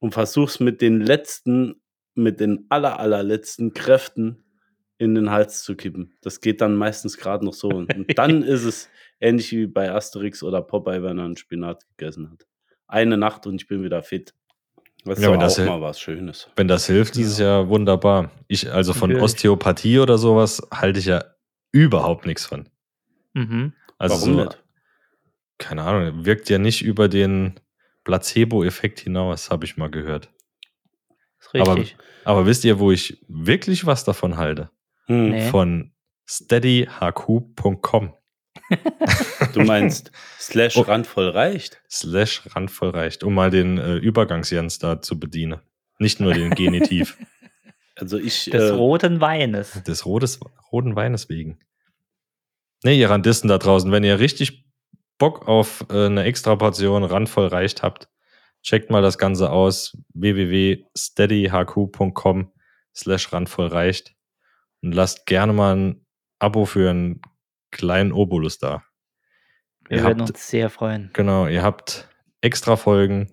Und 0.00 0.12
versuchst 0.12 0.60
mit 0.60 0.80
den 0.80 1.00
letzten, 1.00 1.80
mit 2.14 2.40
den 2.40 2.66
aller, 2.68 2.98
allerletzten 2.98 3.72
Kräften 3.72 4.44
in 4.98 5.14
den 5.14 5.30
Hals 5.30 5.62
zu 5.62 5.74
kippen. 5.76 6.14
Das 6.20 6.40
geht 6.40 6.60
dann 6.60 6.74
meistens 6.76 7.16
gerade 7.18 7.44
noch 7.44 7.54
so. 7.54 7.68
Und, 7.68 7.94
und 7.94 8.06
dann 8.18 8.42
ist 8.42 8.64
es 8.64 8.88
ähnlich 9.20 9.50
wie 9.52 9.66
bei 9.66 9.90
Asterix 9.92 10.42
oder 10.42 10.62
Popeye, 10.62 11.02
wenn 11.02 11.18
er 11.18 11.24
einen 11.24 11.36
Spinat 11.36 11.84
gegessen 11.96 12.30
hat. 12.30 12.46
Eine 12.88 13.16
Nacht 13.16 13.46
und 13.46 13.54
ich 13.62 13.66
bin 13.68 13.82
wieder 13.82 14.02
fit. 14.02 14.34
Das 15.04 15.18
ist 15.18 15.24
Ja, 15.24 15.32
wenn 15.32 15.40
das 15.40 15.58
auch 15.58 15.66
mal 15.66 15.80
was 15.80 16.00
Schönes. 16.00 16.48
Wenn 16.56 16.68
das 16.68 16.86
hilft, 16.86 17.16
ist 17.16 17.26
es 17.26 17.38
ja 17.38 17.68
wunderbar. 17.68 18.30
Ich, 18.46 18.72
also 18.72 18.92
von 18.92 19.10
Natürlich. 19.10 19.24
Osteopathie 19.24 19.98
oder 19.98 20.16
sowas 20.16 20.62
halte 20.72 21.00
ich 21.00 21.06
ja 21.06 21.24
überhaupt 21.72 22.26
nichts 22.26 22.46
von. 22.46 22.68
Mhm. 23.34 23.72
Also 23.98 24.14
Warum 24.16 24.34
so, 24.34 24.44
nicht? 24.44 24.62
keine 25.58 25.82
Ahnung, 25.82 26.24
wirkt 26.24 26.48
ja 26.50 26.58
nicht 26.58 26.82
über 26.82 27.08
den 27.08 27.58
Placebo-Effekt 28.04 29.00
hinaus, 29.00 29.50
habe 29.50 29.64
ich 29.64 29.76
mal 29.76 29.90
gehört. 29.90 30.30
Ist 31.40 31.54
richtig. 31.54 31.96
Aber 32.24 32.46
wisst 32.46 32.64
ihr, 32.64 32.78
wo 32.78 32.92
ich 32.92 33.24
wirklich 33.28 33.86
was 33.86 34.04
davon 34.04 34.36
halte? 34.36 34.70
Hm. 35.06 35.30
Nee. 35.30 35.48
Von 35.50 35.92
steadyhq.com 36.28 38.14
Du 39.54 39.60
meinst, 39.60 40.10
slash 40.38 40.76
Oh. 40.76 40.80
randvoll 40.82 41.28
reicht? 41.30 41.80
slash 41.90 42.42
randvoll 42.54 42.90
reicht, 42.90 43.22
um 43.24 43.34
mal 43.34 43.50
den 43.50 43.78
äh, 43.78 43.96
Übergangsjens 43.96 44.78
da 44.78 45.00
zu 45.02 45.18
bedienen. 45.20 45.60
Nicht 45.98 46.20
nur 46.20 46.32
den 46.34 46.50
Genitiv 46.50 47.16
Also 47.96 48.16
ich, 48.18 48.46
Des 48.46 48.70
äh, 48.70 48.72
roten 48.72 49.20
Weines. 49.20 49.82
des 49.84 50.06
rotes, 50.06 50.40
roten 50.72 50.96
Weines 50.96 51.28
wegen. 51.28 51.58
Nee, 52.84 52.98
ihr 52.98 53.10
Randisten 53.10 53.48
da 53.48 53.58
draußen, 53.58 53.92
wenn 53.92 54.02
ihr 54.02 54.18
richtig 54.18 54.64
Bock 55.18 55.46
auf 55.46 55.84
äh, 55.90 56.06
eine 56.06 56.24
extra 56.24 56.56
Portion 56.56 57.04
randvoll 57.04 57.48
reicht 57.48 57.82
habt, 57.82 58.08
checkt 58.62 58.90
mal 58.90 59.02
das 59.02 59.18
Ganze 59.18 59.50
aus. 59.50 59.94
www.steadyhq.com 60.14 62.50
slash 62.94 63.32
randvoll 63.32 63.66
reicht 63.68 64.14
und 64.82 64.92
lasst 64.94 65.26
gerne 65.26 65.52
mal 65.52 65.76
ein 65.76 66.06
Abo 66.38 66.64
für 66.64 66.88
einen 66.90 67.20
kleinen 67.72 68.12
Obolus 68.12 68.58
da. 68.58 68.84
Wir 69.88 69.98
ihr 69.98 70.04
würden 70.04 70.20
habt- 70.20 70.30
uns 70.30 70.48
sehr 70.48 70.70
freuen. 70.70 71.10
Genau, 71.12 71.48
ihr 71.48 71.62
habt 71.62 72.08
extra 72.40 72.76
Folgen 72.76 73.32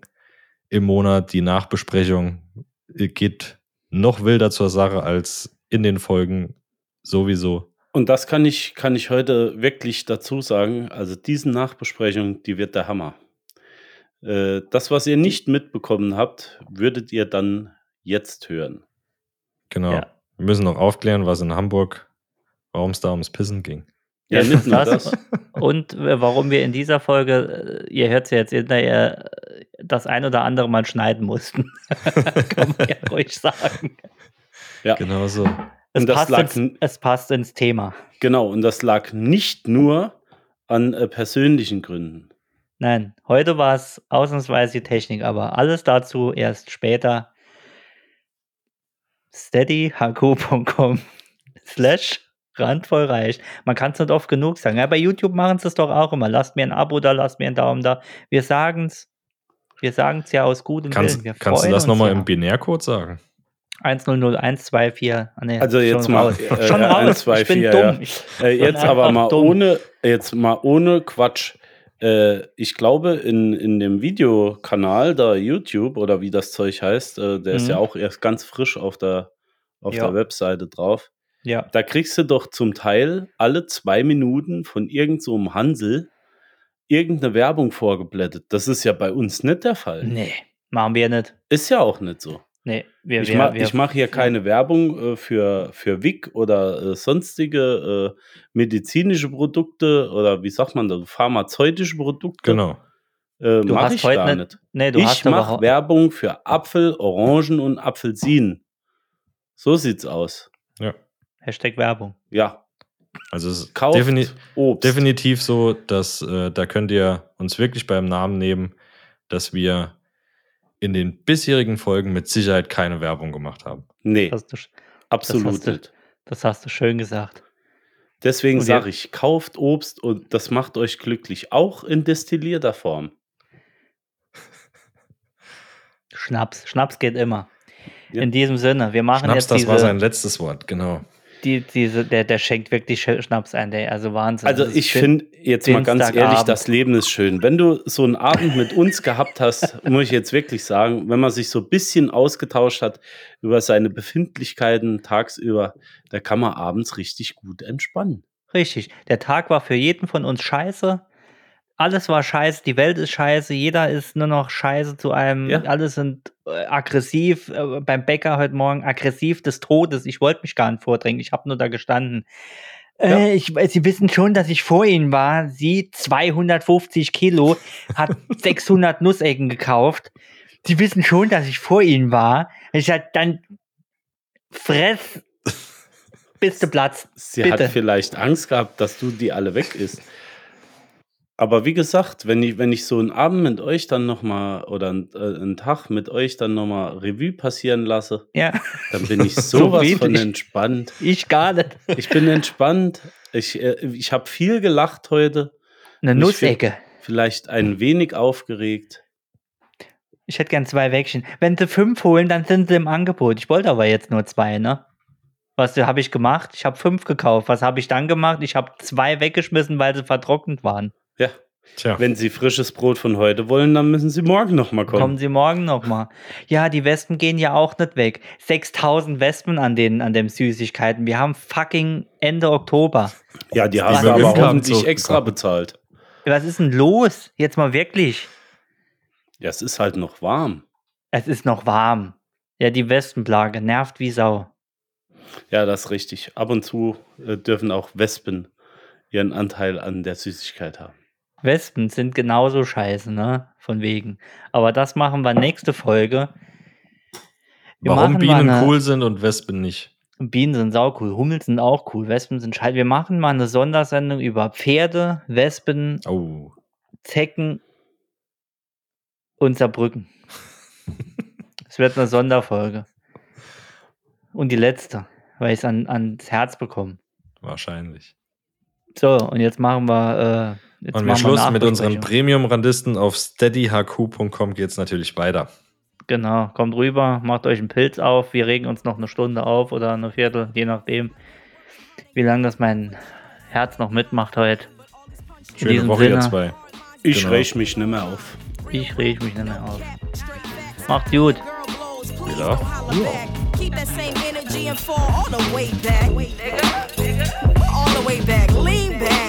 im 0.69 0.83
Monat, 0.85 1.31
die 1.33 1.41
Nachbesprechung 1.41 2.41
geht 2.87 3.59
noch 3.91 4.23
wilder 4.23 4.49
zur 4.51 4.69
Sache 4.69 5.03
als 5.03 5.59
in 5.69 5.83
den 5.83 5.99
Folgen 5.99 6.55
sowieso. 7.03 7.73
Und 7.91 8.07
das 8.09 8.27
kann 8.27 8.45
ich, 8.45 8.75
kann 8.75 8.95
ich 8.95 9.09
heute 9.09 9.61
wirklich 9.61 10.05
dazu 10.05 10.41
sagen. 10.41 10.89
Also 10.91 11.15
diese 11.15 11.49
Nachbesprechung, 11.49 12.43
die 12.43 12.57
wird 12.57 12.75
der 12.75 12.87
Hammer. 12.87 13.15
Äh, 14.21 14.61
das, 14.69 14.91
was 14.91 15.07
ihr 15.07 15.17
nicht 15.17 15.47
mitbekommen 15.47 16.15
habt, 16.15 16.59
würdet 16.69 17.11
ihr 17.11 17.25
dann 17.25 17.73
jetzt 18.03 18.49
hören. 18.49 18.83
Genau. 19.69 19.91
Ja. 19.93 20.07
Wir 20.37 20.45
müssen 20.45 20.65
noch 20.65 20.77
aufklären, 20.77 21.25
was 21.25 21.41
in 21.41 21.53
Hamburg, 21.53 22.11
warum 22.73 22.91
es 22.91 22.99
da 23.01 23.11
ums 23.11 23.29
Pissen 23.29 23.63
ging. 23.63 23.85
Ja, 24.29 24.43
nicht 24.43 24.67
nur 24.67 24.85
Das-. 24.85 25.11
Und 25.53 25.93
äh, 25.93 26.21
warum 26.21 26.51
wir 26.51 26.63
in 26.63 26.71
dieser 26.71 26.99
Folge, 26.99 27.85
äh, 27.89 27.93
ihr 27.93 28.09
hört 28.09 28.25
es 28.25 28.31
ja 28.31 28.37
jetzt 28.37 28.51
hinterher, 28.51 29.31
äh, 29.47 29.65
das 29.83 30.07
ein 30.07 30.23
oder 30.25 30.43
andere 30.43 30.69
Mal 30.69 30.85
schneiden 30.85 31.25
mussten. 31.25 31.71
Kann 32.49 32.75
man 32.77 32.87
ja 32.87 32.95
ruhig 33.11 33.35
sagen. 33.35 33.97
Ja, 34.83 34.95
Genau 34.95 35.27
so. 35.27 35.45
Es, 35.93 36.01
Und 36.01 36.09
das 36.09 36.15
passt 36.15 36.29
lag 36.29 36.55
ins, 36.55 36.77
es 36.79 36.97
passt 36.99 37.31
ins 37.31 37.53
Thema. 37.53 37.95
genau. 38.19 38.47
Und 38.47 38.61
das 38.61 38.83
lag 38.83 39.11
nicht 39.11 39.67
nur 39.67 40.13
an 40.67 40.93
äh, 40.93 41.07
persönlichen 41.07 41.81
Gründen. 41.81 42.29
Nein, 42.77 43.13
heute 43.27 43.57
war 43.57 43.73
es 43.75 44.01
ausnahmsweise 44.09 44.73
die 44.73 44.83
Technik, 44.83 45.23
aber 45.23 45.57
alles 45.57 45.83
dazu 45.83 46.31
erst 46.31 46.69
später. 46.71 47.33
steadyhq.com 49.33 50.99
slash 51.65 52.28
randvoll 52.59 53.05
reicht. 53.05 53.41
Man 53.65 53.75
kann 53.75 53.91
es 53.91 53.99
nicht 53.99 54.11
oft 54.11 54.27
genug 54.29 54.57
sagen. 54.57 54.77
Ja, 54.77 54.85
bei 54.87 54.97
YouTube 54.97 55.33
machen 55.33 55.59
sie 55.59 55.67
es 55.67 55.73
doch 55.75 55.89
auch 55.89 56.13
immer. 56.13 56.29
Lasst 56.29 56.55
mir 56.55 56.63
ein 56.63 56.71
Abo 56.71 56.99
da, 56.99 57.11
lasst 57.11 57.39
mir 57.39 57.47
einen 57.47 57.55
Daumen 57.55 57.81
da. 57.83 58.01
Wir 58.29 58.43
sagen 58.43 58.85
es. 58.85 59.07
Wir 59.81 59.93
sagen 59.93 60.23
es 60.25 60.31
ja 60.33 60.43
aus 60.43 60.63
gutem 60.65 60.91
Kannst, 60.91 61.15
Willen. 61.23 61.23
Wir 61.25 61.33
kannst 61.33 61.65
du 61.65 61.71
das 61.71 61.87
nochmal 61.87 62.09
ja. 62.11 62.15
im 62.17 62.25
Binärcode 62.25 62.83
sagen? 62.83 63.19
100124. 63.81 65.13
Ah, 65.13 65.29
nee, 65.45 65.59
Also 65.59 65.79
jetzt 65.79 66.05
schon 66.05 66.13
mal, 66.13 66.23
raus. 66.27 66.39
äh, 66.39 66.63
schon 66.67 66.83
raus. 66.83 66.95
1, 66.97 67.19
2, 67.19 67.41
ich 67.41 67.47
bin 67.47 67.59
4, 67.59 67.71
dumm. 67.71 67.81
ja. 67.81 67.97
Ich, 68.01 68.21
Äh, 68.41 68.57
jetzt 68.59 68.83
aber 68.83 69.11
mal 69.11 69.29
dumm. 69.29 69.47
ohne, 69.47 69.79
jetzt 70.03 70.35
mal 70.35 70.57
ohne 70.63 71.01
Quatsch. 71.01 71.55
Äh, 72.01 72.41
ich 72.55 72.75
glaube, 72.75 73.11
in, 73.15 73.53
in 73.53 73.79
dem 73.79 74.01
Videokanal 74.01 75.15
da 75.15 75.35
YouTube 75.35 75.97
oder 75.97 76.21
wie 76.21 76.31
das 76.31 76.51
Zeug 76.51 76.81
heißt, 76.81 77.19
äh, 77.19 77.39
der 77.39 77.55
ist 77.55 77.63
Mhm. 77.63 77.69
ja 77.69 77.77
auch 77.77 77.95
erst 77.95 78.21
ganz 78.21 78.43
frisch 78.43 78.77
auf 78.77 78.97
der, 78.97 79.31
auf 79.81 79.93
Ja. 79.93 80.05
der 80.05 80.13
Webseite 80.13 80.67
drauf. 80.67 81.09
Ja. 81.43 81.63
Da 81.71 81.83
kriegst 81.83 82.17
du 82.17 82.23
doch 82.23 82.47
zum 82.47 82.73
Teil 82.73 83.29
alle 83.37 83.65
zwei 83.65 84.03
Minuten 84.03 84.63
von 84.65 84.87
irgend 84.89 85.23
so 85.23 85.35
einem 85.35 85.53
Hansel 85.53 86.09
irgendeine 86.87 87.33
Werbung 87.33 87.71
vorgeblättet. 87.71 88.45
Das 88.49 88.67
ist 88.67 88.83
ja 88.83 88.93
bei 88.93 89.11
uns 89.11 89.43
nicht 89.43 89.63
der 89.63 89.75
Fall. 89.75 90.03
Nee, 90.05 90.33
machen 90.69 90.95
wir 90.95 91.07
nicht. 91.09 91.35
Ist 91.49 91.69
ja 91.69 91.79
auch 91.79 92.01
nicht 92.01 92.21
so. 92.21 92.41
Nee, 92.65 92.85
wir, 93.03 93.21
Ich 93.21 93.29
wir, 93.29 93.37
mache 93.37 93.69
mach 93.77 93.91
hier 93.93 94.07
keine 94.09 94.43
Werbung 94.43 95.13
äh, 95.13 95.15
für, 95.15 95.69
für 95.71 96.03
WIC 96.03 96.31
oder 96.33 96.81
äh, 96.91 96.95
sonstige 96.95 98.15
äh, 98.17 98.19
medizinische 98.53 99.29
Produkte 99.29 100.09
oder 100.11 100.43
wie 100.43 100.49
sagt 100.49 100.75
man 100.75 100.87
da, 100.89 101.01
pharmazeutische 101.05 101.95
Produkte. 101.95 102.51
Genau. 102.51 102.71
Äh, 103.39 103.61
Du 103.61 103.73
mach 103.73 103.83
hast 103.83 103.93
ich 103.95 104.03
heute 104.03 104.15
da 104.17 104.25
nicht- 104.35 104.37
nicht. 104.37 104.57
Nee, 104.73 104.91
du 104.91 104.99
Ich 104.99 105.23
mache 105.25 105.61
Werbung 105.61 106.11
für 106.11 106.45
Apfel, 106.45 106.95
Orangen 106.99 107.59
und 107.61 107.79
Apfelsinen. 107.79 108.65
So 109.55 109.75
sieht's 109.75 110.05
aus. 110.05 110.51
Ja. 110.79 110.93
Hashtag 111.39 111.77
Werbung. 111.77 112.15
Ja. 112.29 112.65
Also 113.31 113.49
es 113.49 113.59
ist 113.61 113.75
Kauft 113.75 113.97
defini 113.97 114.27
Obst. 114.55 114.83
definitiv 114.83 115.41
so, 115.41 115.73
dass 115.73 116.21
äh, 116.21 116.51
da 116.51 116.65
könnt 116.65 116.91
ihr 116.91 117.29
uns 117.37 117.57
wirklich 117.57 117.87
beim 117.87 118.05
Namen 118.05 118.37
nehmen, 118.37 118.75
dass 119.29 119.53
wir 119.53 119.95
in 120.79 120.93
den 120.93 121.23
bisherigen 121.23 121.77
Folgen 121.77 122.13
mit 122.13 122.27
Sicherheit 122.27 122.69
keine 122.69 123.01
Werbung 123.01 123.31
gemacht 123.31 123.65
haben. 123.65 123.83
Nee, 124.03 124.29
Das 124.29 124.43
hast 124.43 124.53
du, 124.53 124.57
absolut 125.09 125.45
das 125.45 125.53
hast 125.55 125.67
du- 125.85 125.89
das 126.25 126.43
hast 126.43 126.65
du 126.65 126.69
schön 126.69 126.97
gesagt. 126.99 127.43
Deswegen 128.23 128.61
sage 128.61 128.89
ich, 128.89 129.11
kauft 129.11 129.57
Obst 129.57 130.01
und 130.03 130.33
das 130.33 130.51
macht 130.51 130.77
euch 130.77 130.99
glücklich, 130.99 131.51
auch 131.51 131.83
in 131.83 132.03
destillierter 132.03 132.73
Form. 132.73 133.11
Schnaps. 136.13 136.67
Schnaps 136.67 136.99
geht 136.99 137.15
immer. 137.15 137.49
Ja. 138.11 138.21
In 138.21 138.31
diesem 138.31 138.57
Sinne, 138.57 138.93
wir 138.93 139.03
machen 139.03 139.25
Schnaps, 139.25 139.35
jetzt 139.35 139.51
das 139.51 139.57
diese, 139.59 139.67
war 139.69 139.79
sein 139.79 139.99
letztes 139.99 140.39
Wort, 140.39 140.67
genau. 140.67 141.01
Die, 141.43 141.61
diese, 141.61 142.05
der, 142.05 142.23
der 142.23 142.37
schenkt 142.37 142.71
wirklich 142.71 143.01
Sch- 143.03 143.21
Schnaps 143.21 143.55
ein, 143.55 143.71
der, 143.71 143.91
also 143.91 144.13
Wahnsinn. 144.13 144.47
Also 144.47 144.65
ich 144.65 144.91
finde 144.91 145.25
jetzt 145.41 145.67
mal 145.67 145.83
ganz 145.83 145.99
ehrlich, 146.15 146.41
das 146.43 146.67
Leben 146.67 146.93
ist 146.95 147.09
schön. 147.09 147.41
Wenn 147.41 147.57
du 147.57 147.79
so 147.85 148.03
einen 148.03 148.15
Abend 148.15 148.55
mit 148.55 148.73
uns 148.73 149.01
gehabt 149.01 149.39
hast, 149.39 149.83
muss 149.87 150.03
ich 150.03 150.11
jetzt 150.11 150.33
wirklich 150.33 150.63
sagen, 150.63 151.09
wenn 151.09 151.19
man 151.19 151.31
sich 151.31 151.49
so 151.49 151.59
ein 151.59 151.69
bisschen 151.69 152.09
ausgetauscht 152.09 152.81
hat 152.81 152.99
über 153.41 153.61
seine 153.61 153.89
Befindlichkeiten 153.89 155.01
tagsüber, 155.03 155.73
da 156.09 156.19
kann 156.19 156.39
man 156.39 156.53
abends 156.53 156.97
richtig 156.97 157.35
gut 157.35 157.61
entspannen. 157.61 158.23
Richtig. 158.53 158.89
Der 159.07 159.19
Tag 159.19 159.49
war 159.49 159.61
für 159.61 159.75
jeden 159.75 160.07
von 160.07 160.25
uns 160.25 160.41
scheiße. 160.41 161.01
Alles 161.79 162.09
war 162.09 162.23
scheiße, 162.23 162.61
die 162.65 162.75
Welt 162.75 162.97
ist 162.97 163.11
scheiße, 163.11 163.53
jeder 163.53 163.89
ist 163.89 164.17
nur 164.17 164.27
noch 164.27 164.49
scheiße 164.49 164.97
zu 164.97 165.13
einem, 165.13 165.49
Ja. 165.49 165.61
alle 165.61 165.87
sind 165.87 166.33
äh, 166.45 166.65
aggressiv, 166.65 167.47
äh, 167.47 167.79
beim 167.79 168.05
Bäcker 168.05 168.35
heute 168.35 168.53
Morgen 168.53 168.83
aggressiv 168.83 169.41
des 169.41 169.61
Todes. 169.61 170.05
Ich 170.05 170.19
wollte 170.19 170.41
mich 170.43 170.55
gar 170.55 170.69
nicht 170.71 170.83
vordrängen, 170.83 171.21
ich 171.21 171.31
habe 171.31 171.47
nur 171.47 171.57
da 171.57 171.69
gestanden. 171.69 172.25
Ja. 172.99 173.17
Äh, 173.19 173.33
ich, 173.33 173.53
Sie 173.69 173.85
wissen 173.85 174.09
schon, 174.09 174.33
dass 174.33 174.49
ich 174.49 174.61
vor 174.61 174.83
Ihnen 174.83 175.13
war. 175.13 175.47
Sie 175.47 175.89
250 175.89 177.13
Kilo, 177.13 177.55
hat 177.95 178.11
600 178.37 179.01
Nussecken 179.01 179.47
gekauft. 179.47 180.11
Sie 180.67 180.79
wissen 180.79 181.01
schon, 181.01 181.29
dass 181.29 181.47
ich 181.47 181.59
vor 181.59 181.81
Ihnen 181.81 182.11
war. 182.11 182.49
Ich 182.73 182.91
halt 182.91 183.05
dann 183.13 183.39
fress, 184.51 185.21
bis 186.41 186.59
du 186.59 186.67
platzt. 186.67 187.07
Sie 187.15 187.43
Bitte. 187.43 187.63
hat 187.63 187.71
vielleicht 187.71 188.17
Angst 188.17 188.49
gehabt, 188.49 188.81
dass 188.81 188.99
du 188.99 189.11
die 189.11 189.31
alle 189.31 189.55
weg 189.55 189.75
isst. 189.75 190.01
Aber 191.39 191.63
wie 191.63 191.73
gesagt, 191.73 192.27
wenn 192.27 192.43
ich, 192.43 192.57
wenn 192.57 192.73
ich 192.73 192.85
so 192.85 192.99
einen 192.99 193.11
Abend 193.11 193.43
mit 193.43 193.61
euch 193.61 193.87
dann 193.87 194.05
nochmal 194.05 194.65
oder 194.65 194.89
einen, 194.89 195.09
äh, 195.15 195.19
einen 195.19 195.55
Tag 195.55 195.89
mit 195.89 196.09
euch 196.09 196.35
dann 196.35 196.53
nochmal 196.53 196.97
Revue 196.97 197.31
passieren 197.31 197.85
lasse, 197.85 198.27
Ja, 198.33 198.51
dann 198.91 199.07
bin 199.07 199.21
ich 199.23 199.35
sowas 199.37 199.87
von 199.87 199.99
friedlich. 199.99 200.21
entspannt. 200.21 200.91
ich 200.99 201.29
gar 201.29 201.53
nicht. 201.53 201.77
Ich 201.95 202.09
bin 202.09 202.27
entspannt. 202.27 202.99
Ich, 203.31 203.57
äh, 203.63 203.77
ich 203.85 204.11
habe 204.11 204.27
viel 204.27 204.59
gelacht 204.59 205.11
heute. 205.11 205.53
Eine 206.01 206.13
Nussecke. 206.13 206.73
Vielleicht 206.99 207.47
ein 207.47 207.79
wenig 207.79 208.13
aufgeregt. 208.13 209.05
Ich 210.25 210.39
hätte 210.39 210.49
gern 210.49 210.65
zwei 210.65 210.91
Wäckchen. 210.91 211.25
Wenn 211.39 211.55
sie 211.55 211.67
fünf 211.67 212.03
holen, 212.03 212.27
dann 212.27 212.43
sind 212.43 212.67
sie 212.67 212.75
im 212.75 212.89
Angebot. 212.89 213.39
Ich 213.39 213.49
wollte 213.49 213.69
aber 213.69 213.85
jetzt 213.85 214.11
nur 214.11 214.25
zwei, 214.25 214.57
ne? 214.57 214.85
Was 215.55 215.77
habe 215.77 216.01
ich 216.01 216.11
gemacht? 216.11 216.49
Ich 216.53 216.65
habe 216.65 216.75
fünf 216.75 217.05
gekauft. 217.05 217.47
Was 217.47 217.61
habe 217.61 217.79
ich 217.79 217.87
dann 217.87 218.09
gemacht? 218.09 218.39
Ich 218.41 218.57
habe 218.57 218.73
zwei 218.79 219.21
weggeschmissen, 219.21 219.79
weil 219.79 219.95
sie 219.95 220.03
vertrocknet 220.03 220.65
waren. 220.65 220.91
Ja, 221.19 221.29
Tja, 221.75 221.99
wenn 221.99 222.15
Sie 222.15 222.29
frisches 222.29 222.71
Brot 222.71 222.97
von 222.97 223.17
heute 223.17 223.47
wollen, 223.47 223.73
dann 223.73 223.91
müssen 223.91 224.09
Sie 224.09 224.21
morgen 224.21 224.55
nochmal 224.55 224.85
kommen. 224.85 225.01
Kommen 225.01 225.17
sie 225.17 225.29
morgen 225.29 225.65
nochmal. 225.65 226.09
Ja, 226.47 226.67
die 226.67 226.83
Wespen 226.83 227.17
gehen 227.17 227.37
ja 227.37 227.53
auch 227.53 227.77
nicht 227.77 227.95
weg. 227.95 228.21
6000 228.39 229.19
Wespen 229.19 229.57
an 229.59 229.75
den, 229.75 230.01
an 230.01 230.13
den 230.13 230.29
Süßigkeiten. 230.29 231.05
Wir 231.05 231.19
haben 231.19 231.35
fucking 231.35 232.05
Ende 232.19 232.51
Oktober. 232.51 233.11
Ja, 233.53 233.67
die 233.67 233.79
Was 233.79 234.01
du 234.01 234.11
aber 234.11 234.35
hoffentlich 234.35 234.85
extra 234.85 235.19
bezahlt. 235.19 235.79
Was 236.25 236.43
ist 236.43 236.59
denn 236.59 236.71
los? 236.71 237.31
Jetzt 237.37 237.57
mal 237.57 237.73
wirklich. 237.73 238.27
Ja, 239.39 239.49
es 239.49 239.61
ist 239.61 239.79
halt 239.79 239.95
noch 239.95 240.21
warm. 240.21 240.63
Es 241.11 241.27
ist 241.27 241.45
noch 241.45 241.65
warm. 241.65 242.13
Ja, 242.59 242.71
die 242.71 242.89
Wespenplage 242.89 243.61
nervt 243.61 243.99
wie 243.99 244.11
Sau. 244.11 244.51
Ja, 245.49 245.65
das 245.65 245.85
ist 245.85 245.91
richtig. 245.91 246.31
Ab 246.35 246.49
und 246.49 246.63
zu 246.63 246.97
äh, 247.25 247.37
dürfen 247.37 247.71
auch 247.71 247.89
Wespen 247.93 248.49
ihren 249.09 249.31
Anteil 249.31 249.79
an 249.79 250.03
der 250.03 250.15
Süßigkeit 250.15 250.79
haben. 250.79 250.98
Wespen 251.41 251.89
sind 251.89 252.15
genauso 252.15 252.63
scheiße, 252.63 253.11
ne? 253.11 253.47
Von 253.57 253.81
wegen. 253.81 254.17
Aber 254.51 254.71
das 254.71 254.95
machen 254.95 255.21
wir 255.21 255.33
nächste 255.33 255.73
Folge. 255.73 256.29
Wir 257.81 257.91
warum 257.91 258.17
Bienen 258.17 258.49
eine- 258.49 258.65
cool 258.65 258.81
sind 258.81 259.03
und 259.03 259.21
Wespen 259.21 259.61
nicht. 259.61 259.95
Bienen 260.21 260.53
sind 260.53 260.73
saucool, 260.73 261.15
Hummeln 261.15 261.39
sind 261.39 261.59
auch 261.59 261.93
cool, 261.93 262.09
Wespen 262.09 262.41
sind 262.41 262.53
scheiße. 262.53 262.73
Wir 262.75 262.83
machen 262.83 263.19
mal 263.21 263.29
eine 263.29 263.47
Sondersendung 263.47 264.19
über 264.19 264.49
Pferde, 264.49 265.21
Wespen, 265.27 266.01
Oh. 266.05 266.51
Zecken 267.03 267.61
und 269.37 269.57
Saarbrücken. 269.57 270.07
Es 271.69 271.77
wird 271.77 271.97
eine 271.97 272.07
Sonderfolge. 272.07 272.85
Und 274.33 274.51
die 274.51 274.55
letzte, 274.57 275.05
weil 275.37 275.53
ich 275.53 275.59
es 275.59 275.65
an, 275.65 275.87
ans 275.87 276.29
Herz 276.31 276.57
bekomme. 276.57 276.97
Wahrscheinlich. 277.41 278.15
So, 278.97 279.17
und 279.17 279.39
jetzt 279.39 279.59
machen 279.59 279.87
wir. 279.87 280.57
Äh, 280.59 280.68
jetzt 280.81 280.95
Und 280.95 281.05
wir 281.05 281.15
Schluss 281.15 281.49
mit 281.51 281.63
unseren. 281.63 281.99
Premium-Randisten 281.99 282.97
auf 282.97 283.15
steadyhq.com 283.15 284.53
geht 284.53 284.69
es 284.69 284.77
natürlich 284.77 285.15
weiter. 285.17 285.49
Genau, 286.07 286.47
kommt 286.55 286.73
rüber, 286.75 287.21
macht 287.23 287.45
euch 287.45 287.59
einen 287.59 287.67
Pilz 287.67 287.99
auf. 287.99 288.33
Wir 288.33 288.47
regen 288.47 288.65
uns 288.65 288.83
noch 288.83 288.97
eine 288.97 289.07
Stunde 289.07 289.45
auf 289.45 289.71
oder 289.71 289.93
eine 289.93 290.11
Viertel, 290.11 290.49
je 290.55 290.65
nachdem, 290.65 291.11
wie 292.15 292.23
lange 292.23 292.43
das 292.43 292.57
mein 292.57 292.95
Herz 293.49 293.77
noch 293.77 293.91
mitmacht 293.91 294.35
heute. 294.35 294.65
Schöne 295.55 295.87
Woche, 295.87 296.05
ihr 296.05 296.09
Sinne, 296.21 296.29
zwei. 296.29 296.53
Ich 297.03 297.19
Genau. 297.21 297.29
räch 297.33 297.53
mich 297.55 297.77
nicht 297.77 297.87
mehr 297.87 298.03
auf. 298.03 298.37
ich 298.71 298.97
reg 298.97 299.21
mich 299.23 299.35
nicht 299.35 299.45
mehr 299.45 299.63
auf. 299.63 299.79
Macht 300.87 301.11
gut. 301.11 301.35
Ja. 302.39 302.55
Keep 303.57 303.75
that 303.75 303.87
same 303.87 304.13
energy 304.27 304.67
and 304.69 304.79
fall 304.79 304.95
all 304.97 305.25
the 305.29 305.53
way 305.53 305.69
back. 305.83 306.09
All 307.71 307.87
the 307.89 308.05
way 308.07 308.19
back. 308.21 308.49
Lean 308.63 308.97
back. 308.99 309.28